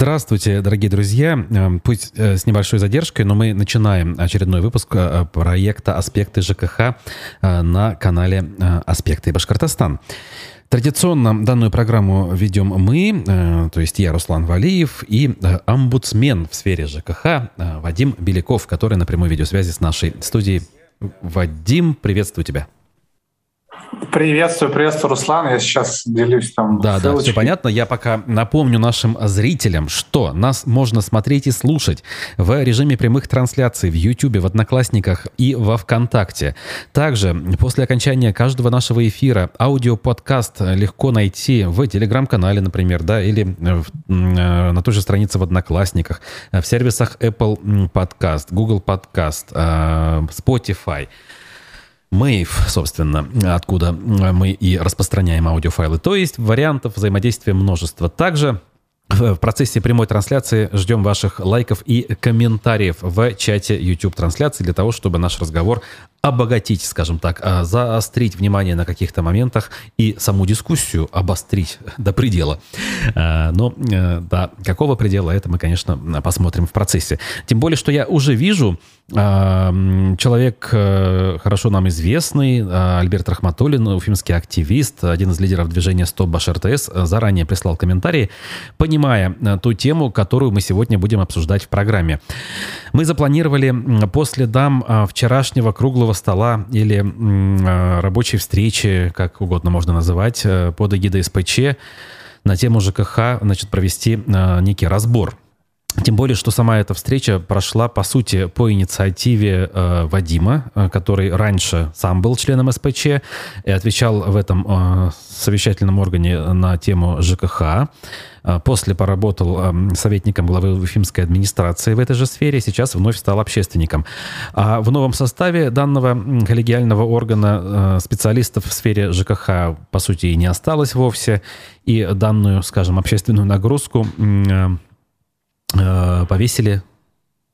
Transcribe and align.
Здравствуйте, 0.00 0.62
дорогие 0.62 0.90
друзья. 0.90 1.32
Эм, 1.50 1.78
пусть 1.78 2.14
э, 2.16 2.38
с 2.38 2.46
небольшой 2.46 2.78
задержкой, 2.78 3.26
но 3.26 3.34
мы 3.34 3.52
начинаем 3.52 4.16
очередной 4.18 4.62
выпуск 4.62 4.88
э, 4.94 5.26
проекта 5.30 5.98
«Аспекты 5.98 6.40
ЖКХ» 6.40 6.80
э, 7.42 7.60
на 7.60 7.96
канале 7.96 8.50
«Аспекты 8.86 9.30
Башкортостан». 9.30 10.00
Традиционно 10.70 11.44
данную 11.44 11.70
программу 11.70 12.32
ведем 12.32 12.68
мы, 12.68 13.70
то 13.70 13.78
есть 13.78 13.98
я, 13.98 14.12
Руслан 14.12 14.46
Валиев, 14.46 15.04
и 15.06 15.34
омбудсмен 15.66 16.48
в 16.50 16.54
сфере 16.54 16.86
ЖКХ 16.86 17.50
Вадим 17.58 18.14
Беляков, 18.16 18.66
который 18.66 18.96
на 18.96 19.04
прямой 19.04 19.28
видеосвязи 19.28 19.70
с 19.70 19.80
нашей 19.80 20.14
студией. 20.20 20.62
Вадим, 21.20 21.92
приветствую 21.92 22.46
тебя. 22.46 22.68
Приветствую, 24.12 24.72
приветствую, 24.72 25.10
Руслан. 25.10 25.48
Я 25.48 25.58
сейчас 25.58 26.02
делюсь 26.06 26.52
там. 26.52 26.80
Да, 26.80 27.00
ссылочкой. 27.00 27.16
да, 27.16 27.22
все 27.22 27.34
понятно. 27.34 27.68
Я 27.68 27.86
пока 27.86 28.22
напомню 28.26 28.78
нашим 28.78 29.16
зрителям, 29.20 29.88
что 29.88 30.32
нас 30.32 30.64
можно 30.64 31.00
смотреть 31.00 31.48
и 31.48 31.50
слушать 31.50 32.04
в 32.36 32.62
режиме 32.62 32.96
прямых 32.96 33.26
трансляций 33.26 33.90
в 33.90 33.94
YouTube, 33.94 34.36
в 34.36 34.46
Одноклассниках 34.46 35.26
и 35.38 35.56
во 35.56 35.76
ВКонтакте. 35.76 36.54
Также 36.92 37.34
после 37.58 37.82
окончания 37.82 38.32
каждого 38.32 38.70
нашего 38.70 39.06
эфира 39.06 39.50
аудиоподкаст 39.58 40.60
легко 40.60 41.10
найти 41.10 41.64
в 41.64 41.84
Телеграм-канале, 41.88 42.60
например, 42.60 43.02
да, 43.02 43.20
или 43.20 43.42
в, 43.42 43.86
э, 44.08 44.12
на 44.72 44.82
той 44.82 44.94
же 44.94 45.02
странице 45.02 45.38
в 45.38 45.42
Одноклассниках, 45.42 46.20
в 46.52 46.62
сервисах 46.62 47.16
Apple 47.20 47.90
Podcast, 47.92 48.46
Google 48.50 48.82
Podcast, 48.86 49.46
э, 49.52 50.26
Spotify. 50.30 51.08
Мэйв, 52.10 52.64
собственно, 52.68 53.26
откуда 53.54 53.92
мы 53.92 54.50
и 54.50 54.78
распространяем 54.78 55.46
аудиофайлы. 55.46 55.98
То 55.98 56.16
есть 56.16 56.38
вариантов 56.38 56.96
взаимодействия 56.96 57.54
множество. 57.54 58.08
Также 58.08 58.60
в 59.10 59.36
процессе 59.36 59.80
прямой 59.80 60.06
трансляции 60.06 60.70
ждем 60.72 61.02
ваших 61.02 61.40
лайков 61.40 61.82
и 61.84 62.02
комментариев 62.20 62.96
в 63.00 63.34
чате 63.34 63.80
YouTube 63.80 64.14
трансляции 64.14 64.64
для 64.64 64.72
того, 64.72 64.92
чтобы 64.92 65.18
наш 65.18 65.38
разговор 65.40 65.82
обогатить, 66.22 66.82
скажем 66.82 67.18
так, 67.18 67.40
а, 67.42 67.64
заострить 67.64 68.36
внимание 68.36 68.74
на 68.74 68.84
каких-то 68.84 69.22
моментах 69.22 69.70
и 69.96 70.16
саму 70.18 70.46
дискуссию 70.46 71.08
обострить 71.12 71.78
до 71.98 72.12
предела. 72.12 72.60
А, 73.14 73.52
но 73.52 73.74
э, 73.90 74.20
до 74.20 74.50
какого 74.64 74.96
предела, 74.96 75.30
это 75.30 75.48
мы, 75.48 75.58
конечно, 75.58 75.96
посмотрим 76.22 76.66
в 76.66 76.72
процессе. 76.72 77.18
Тем 77.46 77.58
более, 77.58 77.76
что 77.76 77.90
я 77.90 78.06
уже 78.06 78.34
вижу, 78.34 78.78
человек 79.10 80.68
э, 80.72 81.38
хорошо 81.42 81.70
нам 81.70 81.88
известный, 81.88 82.64
Альберт 82.98 83.28
Рахматуллин, 83.28 83.86
уфимский 83.88 84.34
активист, 84.34 85.02
один 85.04 85.30
из 85.30 85.40
лидеров 85.40 85.68
движения 85.68 86.06
«Стоп 86.06 86.28
Баш 86.28 86.48
РТС», 86.48 86.90
заранее 86.94 87.44
прислал 87.44 87.76
комментарии, 87.76 88.30
понимая 88.76 89.34
э, 89.40 89.58
ту 89.60 89.72
тему, 89.72 90.12
которую 90.12 90.52
мы 90.52 90.60
сегодня 90.60 90.98
будем 90.98 91.20
обсуждать 91.20 91.64
в 91.64 91.68
программе. 91.68 92.20
Мы 92.92 93.04
запланировали 93.04 93.74
по 94.06 94.24
следам 94.24 94.84
вчерашнего 95.08 95.72
круглого 95.72 96.12
стола 96.12 96.66
или 96.70 97.00
рабочей 98.00 98.36
встречи, 98.36 99.12
как 99.14 99.40
угодно 99.40 99.70
можно 99.70 99.92
называть, 99.92 100.42
э, 100.44 100.72
под 100.76 100.94
эгидой 100.94 101.24
СПЧ 101.24 101.76
на 102.44 102.56
тему 102.56 102.80
ЖКХ 102.80 103.40
значит, 103.42 103.68
провести 103.70 104.18
некий 104.26 104.86
разбор. 104.86 105.36
Тем 106.04 106.16
более, 106.16 106.36
что 106.36 106.50
сама 106.50 106.78
эта 106.78 106.94
встреча 106.94 107.40
прошла, 107.40 107.88
по 107.88 108.02
сути, 108.04 108.46
по 108.46 108.70
инициативе 108.72 109.70
э, 109.72 110.06
Вадима, 110.06 110.70
э, 110.74 110.88
который 110.88 111.34
раньше 111.34 111.90
сам 111.94 112.22
был 112.22 112.36
членом 112.36 112.70
СПЧ 112.70 113.06
и 113.64 113.70
отвечал 113.70 114.20
в 114.20 114.36
этом 114.36 114.64
э, 114.68 115.10
совещательном 115.28 115.98
органе 115.98 116.38
на 116.52 116.78
тему 116.78 117.20
ЖКХ. 117.20 117.88
А, 118.42 118.58
после 118.58 118.94
поработал 118.94 119.74
советником 119.94 120.46
главы 120.46 120.74
Уфимской 120.74 121.24
администрации 121.24 121.94
в 121.94 121.98
этой 121.98 122.14
же 122.14 122.26
сфере, 122.26 122.60
сейчас 122.60 122.94
вновь 122.94 123.16
стал 123.16 123.40
общественником. 123.40 124.06
А 124.54 124.80
в 124.80 124.90
новом 124.90 125.12
составе 125.12 125.70
данного 125.70 126.44
коллегиального 126.46 127.02
органа 127.02 127.60
э, 127.62 127.98
специалистов 128.00 128.64
в 128.64 128.72
сфере 128.72 129.12
ЖКХ, 129.12 129.76
по 129.90 129.98
сути, 129.98 130.26
и 130.26 130.36
не 130.36 130.46
осталось 130.46 130.94
вовсе. 130.94 131.42
И 131.84 132.08
данную, 132.12 132.62
скажем, 132.62 132.98
общественную 132.98 133.46
нагрузку 133.46 134.06
э, 134.16 134.68
э, 135.74 136.26
повесили 136.28 136.82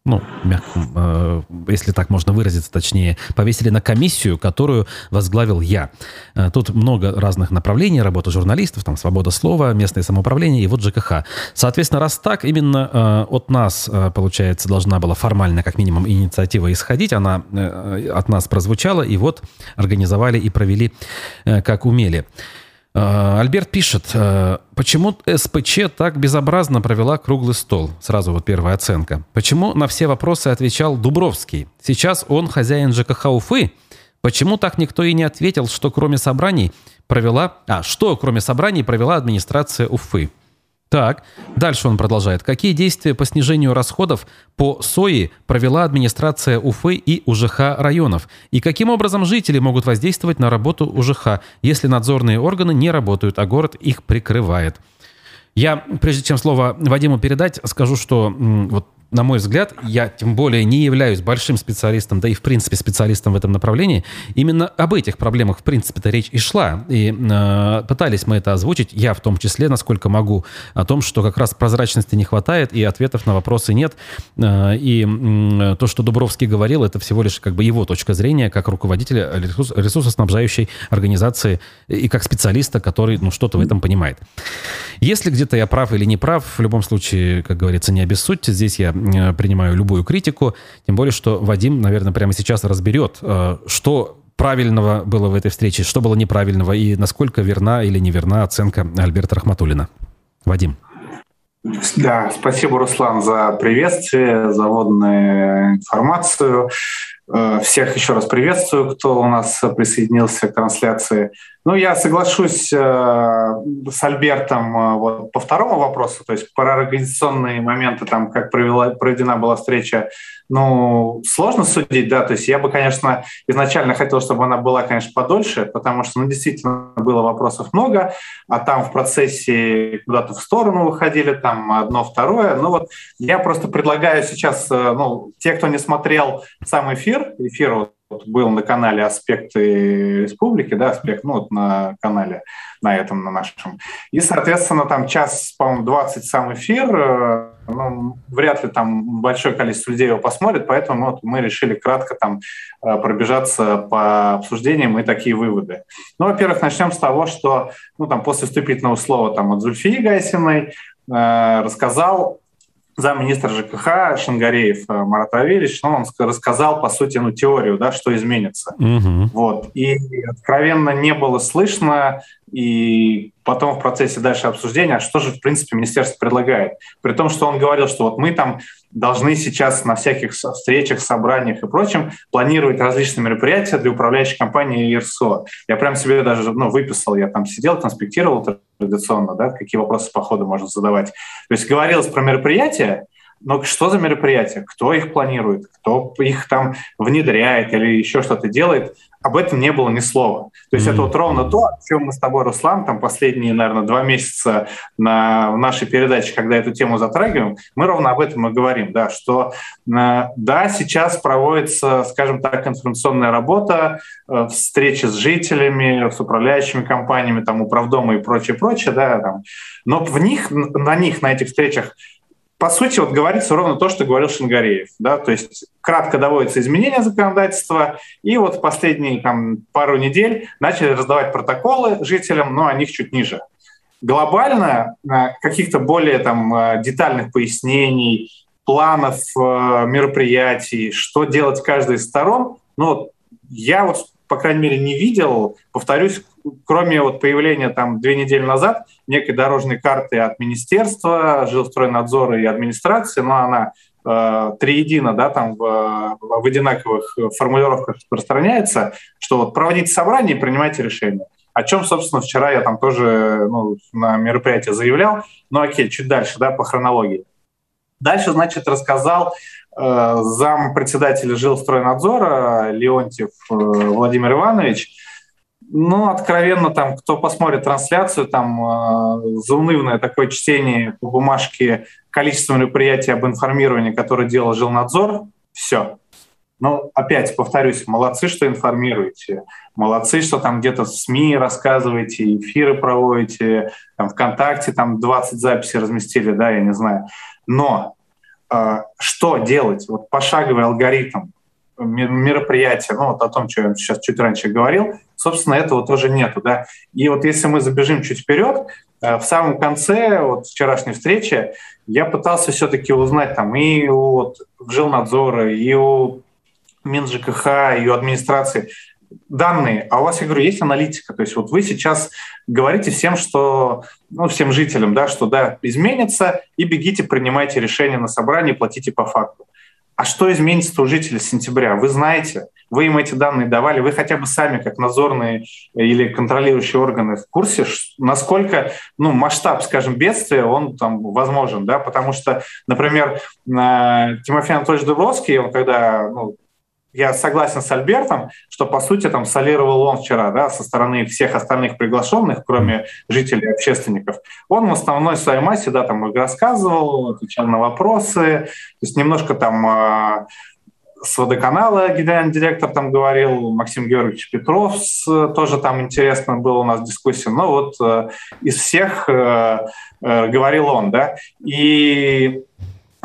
ну, 0.06 0.22
мягко, 0.44 0.80
э, 0.94 1.42
если 1.66 1.90
так 1.90 2.10
можно 2.10 2.32
выразиться 2.32 2.70
точнее, 2.70 3.18
повесили 3.34 3.70
на 3.70 3.80
комиссию, 3.80 4.38
которую 4.38 4.86
возглавил 5.10 5.60
я. 5.60 5.90
Э, 6.36 6.48
тут 6.52 6.70
много 6.70 7.20
разных 7.20 7.50
направлений, 7.50 8.00
работа 8.00 8.30
журналистов, 8.30 8.84
там, 8.84 8.96
свобода 8.96 9.32
слова, 9.32 9.72
местное 9.72 10.04
самоуправление 10.04 10.62
и 10.62 10.68
вот 10.68 10.80
ЖКХ. 10.80 11.24
Соответственно, 11.54 12.00
раз 12.00 12.20
так, 12.20 12.44
именно 12.44 12.88
э, 12.92 13.26
от 13.28 13.50
нас, 13.50 13.90
получается, 14.14 14.68
должна 14.68 15.00
была 15.00 15.14
формально, 15.14 15.64
как 15.64 15.76
минимум, 15.76 16.08
инициатива 16.08 16.72
исходить, 16.72 17.12
она 17.12 17.42
от 18.14 18.28
нас 18.28 18.46
прозвучала, 18.46 19.02
и 19.02 19.16
вот 19.16 19.42
организовали 19.74 20.38
и 20.38 20.50
провели, 20.50 20.92
как 21.44 21.84
умели. 21.84 22.26
Э, 22.96 23.40
Альберт 23.40 23.70
пишет, 23.70 24.06
э, 24.14 24.56
почему 24.74 25.18
СПЧ 25.26 25.80
так 25.94 26.18
безобразно 26.18 26.80
провела 26.80 27.18
круглый 27.18 27.54
стол? 27.54 27.90
Сразу 28.00 28.32
вот 28.32 28.46
первая 28.46 28.74
оценка. 28.74 29.22
Почему 29.34 29.74
на 29.74 29.86
все 29.86 30.06
вопросы 30.06 30.48
отвечал 30.48 30.96
Дубровский? 30.96 31.68
Сейчас 31.82 32.24
он 32.28 32.48
хозяин 32.48 32.94
ЖКХ 32.94 33.26
Уфы. 33.26 33.72
Почему 34.22 34.56
так 34.56 34.78
никто 34.78 35.02
и 35.02 35.12
не 35.12 35.24
ответил, 35.24 35.68
что 35.68 35.90
кроме 35.90 36.16
собраний 36.16 36.72
провела... 37.06 37.58
А, 37.66 37.82
что 37.82 38.16
кроме 38.16 38.40
собраний 38.40 38.82
провела 38.82 39.16
администрация 39.16 39.86
Уфы? 39.86 40.30
Так, 40.88 41.24
дальше 41.56 41.88
он 41.88 41.96
продолжает. 41.96 42.44
Какие 42.44 42.72
действия 42.72 43.12
по 43.12 43.24
снижению 43.24 43.74
расходов 43.74 44.26
по 44.54 44.80
СОИ 44.80 45.32
провела 45.46 45.82
администрация 45.82 46.60
Уфы 46.60 46.94
и 46.94 47.22
УЖХ 47.26 47.78
районов? 47.78 48.28
И 48.52 48.60
каким 48.60 48.90
образом 48.90 49.24
жители 49.24 49.58
могут 49.58 49.84
воздействовать 49.84 50.38
на 50.38 50.48
работу 50.48 50.86
УЖХ, 50.86 51.40
если 51.62 51.88
надзорные 51.88 52.38
органы 52.38 52.72
не 52.72 52.92
работают, 52.92 53.38
а 53.40 53.46
город 53.46 53.74
их 53.74 54.04
прикрывает? 54.04 54.80
Я, 55.56 55.78
прежде 56.00 56.22
чем 56.22 56.38
слово 56.38 56.76
Вадиму 56.78 57.18
передать, 57.18 57.58
скажу, 57.64 57.96
что 57.96 58.30
вот 58.30 58.86
на 59.10 59.22
мой 59.22 59.38
взгляд, 59.38 59.72
я 59.84 60.08
тем 60.08 60.34
более 60.34 60.64
не 60.64 60.82
являюсь 60.82 61.20
большим 61.20 61.56
специалистом, 61.56 62.20
да 62.20 62.28
и 62.28 62.34
в 62.34 62.42
принципе 62.42 62.76
специалистом 62.76 63.32
в 63.32 63.36
этом 63.36 63.52
направлении, 63.52 64.04
именно 64.34 64.66
об 64.66 64.94
этих 64.94 65.16
проблемах 65.16 65.58
в 65.58 65.62
принципе-то 65.62 66.10
речь 66.10 66.28
и 66.32 66.38
шла. 66.38 66.84
И 66.88 67.14
э, 67.16 67.82
пытались 67.88 68.26
мы 68.26 68.36
это 68.36 68.52
озвучить, 68.52 68.90
я 68.92 69.14
в 69.14 69.20
том 69.20 69.36
числе, 69.36 69.68
насколько 69.68 70.08
могу, 70.08 70.44
о 70.74 70.84
том, 70.84 71.02
что 71.02 71.22
как 71.22 71.38
раз 71.38 71.54
прозрачности 71.54 72.16
не 72.16 72.24
хватает 72.24 72.72
и 72.72 72.82
ответов 72.82 73.26
на 73.26 73.34
вопросы 73.34 73.74
нет. 73.74 73.94
Э, 74.36 74.76
и 74.76 75.06
э, 75.06 75.76
то, 75.78 75.86
что 75.86 76.02
Дубровский 76.02 76.48
говорил, 76.48 76.82
это 76.82 76.98
всего 76.98 77.22
лишь 77.22 77.38
как 77.38 77.54
бы 77.54 77.62
его 77.62 77.84
точка 77.84 78.12
зрения 78.12 78.50
как 78.50 78.66
руководителя 78.68 79.30
ресурс, 79.34 79.72
ресурсоснабжающей 79.76 80.68
организации 80.90 81.60
и 81.86 82.08
как 82.08 82.24
специалиста, 82.24 82.80
который 82.80 83.18
ну, 83.18 83.30
что-то 83.30 83.58
в 83.58 83.60
этом 83.60 83.80
понимает. 83.80 84.18
Если 85.00 85.30
где-то 85.30 85.56
я 85.56 85.66
прав 85.66 85.92
или 85.92 86.04
не 86.04 86.16
прав, 86.16 86.44
в 86.56 86.60
любом 86.60 86.82
случае, 86.82 87.42
как 87.42 87.56
говорится, 87.56 87.92
не 87.92 88.00
обессудьте. 88.00 88.52
Здесь 88.52 88.78
я 88.78 88.95
принимаю 89.36 89.76
любую 89.76 90.04
критику. 90.04 90.54
Тем 90.86 90.96
более, 90.96 91.12
что 91.12 91.38
Вадим, 91.38 91.80
наверное, 91.80 92.12
прямо 92.12 92.32
сейчас 92.32 92.64
разберет, 92.64 93.18
э, 93.22 93.58
что 93.66 94.20
правильного 94.36 95.02
было 95.04 95.28
в 95.28 95.34
этой 95.34 95.50
встрече, 95.50 95.82
что 95.82 96.00
было 96.00 96.14
неправильного 96.14 96.72
и 96.72 96.96
насколько 96.96 97.42
верна 97.42 97.82
или 97.82 97.98
неверна 97.98 98.42
оценка 98.42 98.86
Альберта 98.96 99.34
Рахматуллина. 99.36 99.88
Вадим. 100.44 100.76
Да, 101.96 102.30
спасибо, 102.30 102.78
Руслан, 102.78 103.22
за 103.22 103.50
приветствие, 103.60 104.52
за 104.52 104.68
водную 104.68 105.74
информацию. 105.76 106.70
Э, 107.32 107.58
всех 107.60 107.96
еще 107.96 108.12
раз 108.12 108.26
приветствую, 108.26 108.94
кто 108.94 109.20
у 109.20 109.26
нас 109.26 109.60
присоединился 109.76 110.46
к 110.48 110.54
трансляции. 110.54 111.32
Ну, 111.64 111.74
я 111.74 111.96
соглашусь 111.96 112.72
э, 112.72 112.76
с 112.76 114.04
Альбертом 114.04 114.76
э, 114.76 114.94
вот, 114.94 115.32
по 115.32 115.40
второму 115.40 115.80
вопросу, 115.80 116.22
то 116.24 116.32
есть 116.32 116.54
про 116.54 116.74
организационные 116.74 117.60
моменты, 117.60 118.04
там, 118.04 118.30
как 118.30 118.52
провела, 118.52 118.90
проведена 118.90 119.36
была 119.36 119.56
встреча, 119.56 120.08
ну, 120.48 121.22
сложно 121.26 121.64
судить, 121.64 122.08
да, 122.08 122.22
то 122.22 122.34
есть 122.34 122.46
я 122.46 122.60
бы, 122.60 122.70
конечно, 122.70 123.24
изначально 123.48 123.94
хотел, 123.94 124.20
чтобы 124.20 124.44
она 124.44 124.58
была, 124.58 124.84
конечно, 124.84 125.10
подольше, 125.12 125.66
потому 125.66 126.04
что, 126.04 126.20
ну, 126.20 126.28
действительно, 126.28 126.92
было 126.94 127.22
вопросов 127.22 127.72
много, 127.72 128.14
а 128.48 128.60
там 128.60 128.84
в 128.84 128.92
процессе 128.92 130.02
куда-то 130.06 130.34
в 130.34 130.40
сторону 130.40 130.84
выходили, 130.84 131.34
там 131.34 131.72
одно, 131.72 132.04
второе, 132.04 132.54
ну, 132.54 132.68
вот 132.68 132.90
я 133.18 133.40
просто 133.40 133.66
предлагаю 133.66 134.22
сейчас, 134.22 134.70
ну, 134.70 135.32
те, 135.38 135.54
кто 135.54 135.66
не 135.66 135.78
смотрел 135.78 136.44
сам 136.64 136.94
эфир, 136.94 137.15
эфир 137.38 137.74
вот 137.74 137.96
вот 138.08 138.26
был 138.26 138.50
на 138.50 138.62
канале 138.62 139.04
«Аспекты 139.04 140.22
республики», 140.22 140.74
да, 140.74 140.90
аспект, 140.90 141.24
ну, 141.24 141.34
вот 141.34 141.50
на 141.50 141.96
канале, 142.00 142.42
на 142.80 142.96
этом, 142.96 143.24
на 143.24 143.30
нашем. 143.30 143.78
И, 144.12 144.20
соответственно, 144.20 144.86
там 144.86 145.08
час, 145.08 145.54
по-моему, 145.58 145.82
20 145.82 146.24
сам 146.24 146.52
эфир, 146.54 146.88
э, 146.94 147.50
ну, 147.66 148.16
вряд 148.28 148.62
ли 148.62 148.70
там 148.70 149.20
большое 149.20 149.54
количество 149.54 149.90
людей 149.90 150.08
его 150.08 150.18
посмотрит, 150.18 150.68
поэтому 150.68 151.10
вот 151.10 151.22
мы 151.24 151.40
решили 151.40 151.74
кратко 151.74 152.14
там 152.14 152.38
э, 152.84 152.96
пробежаться 152.98 153.78
по 153.78 154.34
обсуждениям 154.34 154.96
и 154.98 155.02
такие 155.02 155.34
выводы. 155.34 155.82
Ну, 156.20 156.26
во-первых, 156.26 156.62
начнем 156.62 156.92
с 156.92 156.98
того, 156.98 157.26
что, 157.26 157.72
ну, 157.98 158.06
там, 158.06 158.22
после 158.22 158.46
вступительного 158.46 158.94
слова 158.96 159.34
там 159.34 159.52
от 159.52 159.60
Зульфии 159.62 160.00
Гайсиной 160.00 160.74
рассказал 161.08 162.40
замминистра 162.96 163.50
ЖКХ 163.50 164.18
Шангареев 164.18 164.88
Марат 164.88 165.34
Авельевич, 165.34 165.80
ну, 165.82 165.96
он 165.96 166.04
рассказал, 166.18 166.80
по 166.80 166.88
сути, 166.88 167.18
ну, 167.18 167.30
теорию, 167.30 167.78
да, 167.78 167.92
что 167.92 168.14
изменится. 168.16 168.74
Угу. 168.78 169.30
Вот. 169.32 169.70
И 169.74 169.98
откровенно 170.26 170.90
не 170.90 171.14
было 171.14 171.38
слышно 171.38 172.22
и 172.50 173.32
потом 173.46 173.76
в 173.76 173.80
процессе 173.80 174.20
дальше 174.20 174.48
обсуждения, 174.48 174.96
а 174.96 175.00
что 175.00 175.20
же, 175.20 175.30
в 175.30 175.40
принципе, 175.40 175.76
министерство 175.76 176.18
предлагает. 176.18 176.72
При 177.00 177.12
том, 177.12 177.30
что 177.30 177.46
он 177.46 177.58
говорил, 177.58 177.86
что 177.88 178.04
вот 178.04 178.18
мы 178.18 178.32
там 178.32 178.58
должны 178.90 179.36
сейчас 179.36 179.84
на 179.84 179.94
всяких 179.94 180.32
встречах, 180.32 181.00
собраниях 181.00 181.62
и 181.62 181.68
прочем 181.68 182.10
планировать 182.30 182.80
различные 182.80 183.24
мероприятия 183.24 183.78
для 183.78 183.92
управляющей 183.92 184.36
компании 184.36 184.92
ИРСО. 184.92 185.44
Я 185.68 185.76
прям 185.76 185.94
себе 185.94 186.22
даже 186.22 186.52
ну, 186.52 186.70
выписал, 186.70 187.14
я 187.14 187.28
там 187.28 187.46
сидел, 187.46 187.80
конспектировал 187.80 188.46
традиционно, 188.78 189.34
да, 189.36 189.50
какие 189.50 189.80
вопросы 189.80 190.10
по 190.12 190.22
ходу 190.22 190.46
можно 190.46 190.66
задавать. 190.66 191.06
То 191.06 191.52
есть 191.52 191.68
говорилось 191.68 192.08
про 192.08 192.22
мероприятия, 192.22 193.06
но 193.40 193.62
что 193.62 193.90
за 193.90 193.98
мероприятия? 193.98 194.62
Кто 194.66 194.92
их 194.92 195.12
планирует? 195.12 195.66
Кто 195.66 196.14
их 196.18 196.48
там 196.48 196.74
внедряет 196.98 197.72
или 197.72 197.98
еще 197.98 198.22
что-то 198.22 198.48
делает? 198.48 198.96
Об 199.26 199.36
этом 199.36 199.58
не 199.58 199.72
было 199.72 199.88
ни 199.88 199.98
слова. 199.98 200.50
То 200.70 200.76
есть 200.76 200.86
mm-hmm. 200.86 200.92
это 200.92 201.02
вот 201.02 201.14
ровно 201.16 201.50
то, 201.50 201.64
о 201.64 201.78
чем 201.86 202.04
мы 202.04 202.12
с 202.12 202.18
тобой, 202.18 202.44
Руслан, 202.44 202.84
там 202.84 203.00
последние, 203.00 203.52
наверное, 203.52 203.82
два 203.82 204.02
месяца 204.04 204.68
на 204.96 205.50
в 205.50 205.58
нашей 205.58 205.88
передаче, 205.88 206.32
когда 206.32 206.56
эту 206.56 206.72
тему 206.72 206.96
затрагиваем, 206.96 207.56
мы 207.74 207.86
ровно 207.86 208.10
об 208.10 208.20
этом 208.20 208.46
и 208.46 208.52
говорим, 208.52 208.92
да, 208.92 209.10
что 209.10 209.52
э, 209.52 210.24
да, 210.36 210.68
сейчас 210.68 211.16
проводится, 211.16 212.04
скажем 212.04 212.40
так, 212.40 212.66
информационная 212.68 213.32
работа, 213.32 213.98
э, 214.28 214.46
встречи 214.48 215.06
с 215.06 215.14
жителями, 215.14 216.08
с 216.08 216.20
управляющими 216.20 216.84
компаниями, 216.84 217.44
там, 217.44 217.62
управдома 217.62 218.14
и 218.14 218.22
прочее, 218.22 218.56
прочее, 218.56 218.94
да, 218.94 219.18
там, 219.18 219.42
но 219.84 220.04
в 220.04 220.18
них, 220.20 220.50
на 220.50 220.94
них, 220.94 221.20
на 221.20 221.32
этих 221.32 221.48
встречах 221.48 221.96
по 222.58 222.70
сути, 222.70 223.00
вот 223.00 223.12
говорится 223.12 223.54
ровно 223.54 223.76
то, 223.76 223.88
что 223.88 224.04
говорил 224.04 224.30
Шингареев. 224.30 224.88
Да? 224.98 225.18
То 225.18 225.30
есть 225.32 225.66
кратко 225.80 226.18
доводится 226.18 226.60
изменение 226.60 227.02
законодательства, 227.02 227.98
и 228.22 228.36
вот 228.38 228.56
в 228.56 228.60
последние 228.60 229.20
там, 229.20 229.58
пару 229.72 229.98
недель 229.98 230.48
начали 230.58 230.88
раздавать 230.88 231.32
протоколы 231.32 232.02
жителям, 232.04 232.54
но 232.54 232.66
о 232.66 232.74
них 232.74 232.90
чуть 232.90 233.12
ниже. 233.12 233.40
Глобально 234.00 234.96
э, 235.04 235.32
каких-то 235.40 235.78
более 235.78 236.18
там, 236.18 236.54
э, 236.54 236.82
детальных 236.82 237.32
пояснений, 237.32 238.30
планов 238.64 239.20
э, 239.36 239.40
мероприятий, 239.40 240.92
что 240.92 241.24
делать 241.24 241.62
каждой 241.62 241.96
из 241.96 242.06
сторон, 242.06 242.56
ну, 242.76 243.10
я 243.48 243.84
вот 243.84 244.06
по 244.28 244.36
крайней 244.36 244.60
мере, 244.60 244.78
не 244.78 244.98
видел. 244.98 245.56
Повторюсь, 245.72 246.22
кроме 246.64 247.00
вот 247.00 247.20
появления 247.20 247.68
там 247.68 248.00
две 248.00 248.16
недели 248.16 248.42
назад 248.42 248.86
некой 249.06 249.34
дорожной 249.34 249.80
карты 249.80 250.18
от 250.18 250.38
Министерства, 250.38 251.46
жилстройнадзора 251.46 252.40
и 252.40 252.46
администрации, 252.46 253.20
но 253.20 253.36
она 253.36 253.72
э, 254.04 254.52
триедино, 254.58 255.14
да, 255.14 255.30
там 255.30 255.54
в, 255.56 256.18
в 256.20 256.46
одинаковых 256.46 257.16
формулировках 257.36 257.96
распространяется, 257.96 258.94
что 259.18 259.38
вот 259.38 259.54
проводите 259.54 259.92
собрание 259.92 260.36
и 260.36 260.40
принимайте 260.40 260.82
решение. 260.82 261.26
О 261.52 261.62
чем, 261.62 261.84
собственно, 261.84 262.20
вчера 262.20 262.50
я 262.50 262.60
там 262.60 262.76
тоже 262.78 263.46
ну, 263.50 263.78
на 263.94 264.18
мероприятии 264.18 264.72
заявлял. 264.72 265.22
Ну 265.50 265.60
окей, 265.60 265.88
чуть 265.88 266.06
дальше, 266.06 266.38
да, 266.38 266.50
по 266.50 266.64
хронологии. 266.64 267.24
Дальше, 267.98 268.32
значит, 268.32 268.68
рассказал 268.68 269.32
зам 269.76 270.74
председателя 270.74 271.36
жилстройнадзора 271.36 272.70
Леонтьев 272.70 273.28
э, 273.50 273.54
Владимир 273.54 274.32
Иванович. 274.32 274.94
Ну, 275.68 276.08
откровенно, 276.08 276.70
там, 276.70 276.96
кто 276.96 277.18
посмотрит 277.18 277.64
трансляцию, 277.64 278.28
там 278.28 278.64
э, 278.64 279.40
заунывное 279.46 279.98
такое 279.98 280.28
чтение 280.28 280.96
по 281.00 281.10
бумажке 281.10 281.86
количество 282.10 282.54
мероприятий 282.54 283.10
об 283.10 283.26
информировании, 283.26 283.92
которое 283.92 284.28
делал 284.28 284.54
жилнадзор, 284.54 285.24
все. 285.52 285.98
Ну, 286.58 286.90
опять 286.94 287.36
повторюсь, 287.36 287.86
молодцы, 287.86 288.28
что 288.28 288.46
информируете, 288.46 289.42
молодцы, 289.74 290.22
что 290.22 290.38
там 290.38 290.60
где-то 290.60 290.84
в 290.84 290.88
СМИ 290.88 291.36
рассказываете, 291.36 292.36
эфиры 292.36 292.78
проводите, 292.78 293.72
там 293.98 294.08
ВКонтакте 294.08 294.72
там 294.72 294.98
20 294.98 295.38
записей 295.38 295.80
разместили, 295.80 296.32
да, 296.32 296.50
я 296.50 296.60
не 296.60 296.72
знаю. 296.72 297.06
Но 297.46 297.95
что 298.98 299.38
делать, 299.38 299.86
вот 299.88 300.08
пошаговый 300.08 300.64
алгоритм 300.64 301.30
мероприятия, 301.78 302.94
ну 302.94 303.12
вот 303.12 303.22
о 303.22 303.28
том, 303.28 303.48
что 303.48 303.62
я 303.62 303.74
сейчас 303.74 304.00
чуть 304.00 304.18
раньше 304.18 304.48
говорил, 304.48 304.94
собственно, 305.16 305.54
этого 305.54 305.86
тоже 305.86 306.08
нету, 306.08 306.40
да. 306.42 306.66
И 306.94 307.08
вот 307.08 307.24
если 307.24 307.48
мы 307.48 307.60
забежим 307.60 308.02
чуть 308.02 308.20
вперед, 308.20 308.66
э, 309.02 309.18
в 309.18 309.22
самом 309.22 309.58
конце 309.58 310.22
вот 310.22 310.46
вчерашней 310.46 310.92
встречи 310.92 311.52
я 311.86 312.04
пытался 312.04 312.52
все-таки 312.52 312.92
узнать 312.92 313.34
там 313.34 313.54
и 313.54 313.88
у 313.88 314.10
вот, 314.10 314.38
жилнадзора, 314.68 315.52
и 315.52 315.74
у 315.74 316.22
МинЖКХ, 316.84 317.78
и 317.78 317.88
у 317.88 317.92
администрации, 317.92 318.70
данные, 319.28 319.86
а 319.90 320.00
у 320.00 320.04
вас, 320.04 320.20
я 320.20 320.26
говорю, 320.26 320.42
есть 320.42 320.62
аналитика. 320.62 321.14
То 321.14 321.22
есть 321.22 321.36
вот 321.36 321.50
вы 321.50 321.62
сейчас 321.62 322.10
говорите 322.46 322.90
всем, 322.90 323.16
что, 323.16 323.84
ну, 324.10 324.28
всем 324.28 324.52
жителям, 324.52 324.94
да, 324.94 325.08
что 325.08 325.26
да, 325.26 325.58
изменится, 325.62 326.42
и 326.56 326.64
бегите, 326.64 327.04
принимайте 327.04 327.60
решение 327.60 327.98
на 327.98 328.08
собрании, 328.08 328.52
платите 328.52 328.92
по 328.92 329.04
факту. 329.04 329.46
А 329.96 330.04
что 330.04 330.30
изменится 330.30 330.82
у 330.82 330.86
жителей 330.86 331.18
с 331.18 331.30
сентября? 331.30 331.74
Вы 331.74 331.88
знаете, 331.88 332.48
вы 332.70 332.86
им 332.86 332.98
эти 332.98 333.14
данные 333.14 333.48
давали, 333.48 333.80
вы 333.80 333.92
хотя 333.92 334.18
бы 334.18 334.26
сами, 334.26 334.62
как 334.62 334.76
надзорные 334.76 335.46
или 335.74 336.08
контролирующие 336.08 336.80
органы, 336.82 337.16
в 337.16 337.26
курсе, 337.30 337.64
насколько 337.96 338.72
ну, 338.98 339.12
масштаб, 339.12 339.62
скажем, 339.62 339.94
бедствия, 339.94 340.44
он 340.44 340.76
там 340.76 341.02
возможен, 341.02 341.64
да, 341.64 341.78
потому 341.78 342.12
что, 342.12 342.42
например, 342.66 343.20
Тимофей 343.46 344.56
Анатольевич 344.56 344.86
Дубровский, 344.86 345.38
он 345.38 345.50
когда 345.50 346.10
ну, 346.10 346.36
я 346.96 347.12
согласен 347.12 347.60
с 347.60 347.70
Альбертом, 347.70 348.30
что, 348.48 348.66
по 348.66 348.80
сути, 348.80 349.08
там 349.08 349.26
солировал 349.26 349.82
он 349.82 349.98
вчера, 349.98 350.30
да, 350.30 350.48
со 350.48 350.62
стороны 350.62 351.04
всех 351.04 351.34
остальных 351.34 351.76
приглашенных, 351.76 352.44
кроме 352.46 352.86
жителей 353.08 353.52
общественников. 353.52 354.16
Он 354.48 354.66
в 354.66 354.72
основной 354.72 355.16
своей 355.16 355.40
массе, 355.40 355.70
да, 355.70 355.82
там 355.82 356.12
рассказывал, 356.14 357.10
отвечал 357.10 357.46
на 357.46 357.58
вопросы, 357.58 358.22
то 358.22 358.82
есть 358.82 358.96
немножко 358.96 359.34
там 359.34 359.66
э, 359.66 360.26
с 361.02 361.18
водоканала 361.18 361.88
генеральный 361.90 362.32
директор 362.32 362.70
там 362.70 362.90
говорил, 362.90 363.52
Максим 363.52 363.88
Георгиевич 363.88 364.30
Петров 364.30 364.76
тоже 365.04 365.58
там 365.58 365.82
интересно 365.82 366.38
было 366.38 366.58
у 366.58 366.64
нас 366.64 366.82
дискуссия, 366.82 367.30
но 367.30 367.50
вот 367.50 367.74
э, 367.82 368.08
из 368.40 368.56
всех 368.56 369.08
э, 369.08 369.66
э, 370.02 370.26
говорил 370.28 370.66
он, 370.66 370.90
да, 370.90 371.16
и 371.44 372.42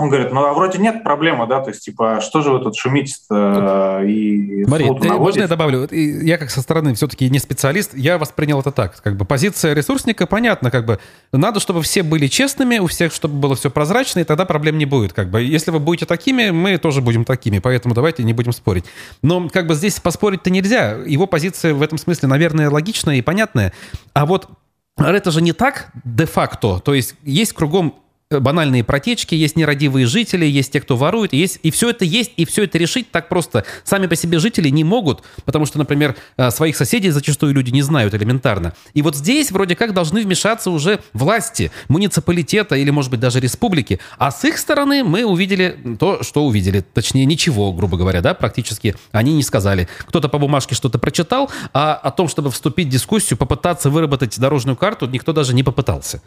он 0.02 0.10
говорит, 0.10 0.32
ну 0.32 0.44
а 0.44 0.54
вроде 0.54 0.80
нет 0.80 1.04
проблемы, 1.04 1.48
да, 1.48 1.62
то 1.62 1.70
есть 1.70 1.84
типа 1.84 2.20
что 2.22 2.42
же 2.42 2.52
вы 2.52 2.60
тут 2.60 2.76
шумите 2.76 3.14
и 3.32 4.64
Смотри, 4.66 4.90
ты, 5.00 5.10
можно 5.14 5.42
я 5.42 5.48
добавлю? 5.48 5.88
Я 5.92 6.38
как 6.38 6.50
со 6.50 6.62
стороны 6.62 6.94
все-таки 6.96 7.30
не 7.30 7.40
специалист, 7.40 7.96
я 7.96 8.18
воспринял 8.18 8.60
это 8.60 8.72
так, 8.72 9.02
как 9.02 9.16
бы 9.16 9.26
позиция 9.26 9.74
ресурсника 9.74 10.26
понятно, 10.26 10.72
как 10.72 10.86
бы 10.86 11.00
надо, 11.32 11.60
чтобы 11.60 11.82
все 11.82 12.04
были 12.04 12.28
честными, 12.28 12.80
у 12.80 12.88
всех, 12.88 13.14
чтобы 13.14 13.36
было 13.36 13.56
все 13.56 13.70
прозрачно, 13.70 14.20
и 14.20 14.24
тогда 14.24 14.46
проблем 14.46 14.78
не 14.78 14.86
будет, 14.86 15.14
как 15.14 15.30
бы. 15.30 15.42
Если 15.42 15.72
вы 15.72 15.80
будете 15.80 16.06
такими, 16.06 16.50
мы 16.50 16.78
тоже 16.78 17.02
будем 17.02 17.26
такими, 17.26 17.60
поэтому 17.60 17.94
давайте 17.94 18.24
не 18.24 18.34
будем 18.34 18.52
спорить. 18.52 18.86
Но 19.22 19.50
как 19.50 19.68
бы 19.68 19.76
здесь 19.76 20.00
поспорить-то 20.00 20.50
нельзя, 20.50 20.94
его 21.06 21.28
позиция 21.28 21.74
в 21.74 21.82
этом 21.82 21.98
смысле, 21.98 22.28
наверное, 22.28 22.70
логичная 22.70 23.16
и 23.16 23.22
понятная, 23.22 23.74
а 24.14 24.26
вот 24.26 24.50
это 24.98 25.32
же 25.32 25.42
не 25.42 25.54
так 25.54 25.92
де-факто, 26.04 26.80
то 26.80 26.94
есть 26.94 27.16
есть 27.24 27.54
кругом 27.54 27.96
банальные 28.40 28.84
протечки, 28.84 29.36
есть 29.36 29.56
нерадивые 29.56 30.08
жители, 30.08 30.46
есть 30.46 30.72
те, 30.72 30.82
кто 30.82 30.98
ворует, 30.98 31.34
есть, 31.34 31.60
и 31.64 31.72
все 31.72 31.90
это 31.90 32.06
есть, 32.06 32.32
и 32.38 32.46
все 32.46 32.64
это 32.64 32.78
решить 32.78 33.12
так 33.12 33.30
просто. 33.30 33.66
Сами 33.84 34.08
по 34.08 34.16
себе 34.16 34.40
жители 34.40 34.70
не 34.70 34.84
могут, 34.84 35.24
потому 35.46 35.66
что, 35.66 35.78
например, 35.78 36.16
э, 36.38 36.50
своих 36.52 36.78
соседей 36.78 37.10
зачастую 37.10 37.54
люди 37.54 37.72
не 37.72 37.82
знают 37.82 38.14
элементарно. 38.14 38.74
И 38.94 39.02
вот 39.02 39.16
здесь 39.16 39.52
вроде 39.52 39.76
как 39.76 39.94
должны 39.94 40.22
вмешаться 40.22 40.72
уже 40.72 41.00
власти, 41.14 41.72
муниципалитета 41.88 42.76
или, 42.76 42.90
может 42.90 43.12
быть, 43.12 43.20
даже 43.20 43.40
республики. 43.40 44.00
А 44.18 44.32
с 44.32 44.44
их 44.46 44.58
стороны 44.58 45.04
мы 45.04 45.24
увидели 45.26 45.78
то, 46.00 46.24
что 46.24 46.46
увидели. 46.46 46.82
Точнее, 46.82 47.26
ничего, 47.26 47.74
грубо 47.74 47.98
говоря, 47.98 48.22
да, 48.22 48.34
практически 48.34 48.96
они 49.12 49.34
не 49.34 49.44
сказали. 49.44 49.88
Кто-то 50.08 50.30
по 50.30 50.38
бумажке 50.38 50.76
что-то 50.76 51.00
прочитал, 51.00 51.50
а 51.74 51.94
о 51.96 52.12
том, 52.12 52.28
чтобы 52.28 52.52
вступить 52.52 52.88
в 52.88 52.92
дискуссию, 52.92 53.38
попытаться 53.38 53.90
выработать 53.90 54.40
дорожную 54.40 54.76
карту, 54.76 55.08
никто 55.08 55.34
даже 55.34 55.54
не 55.54 55.64
попытался. 55.64 56.22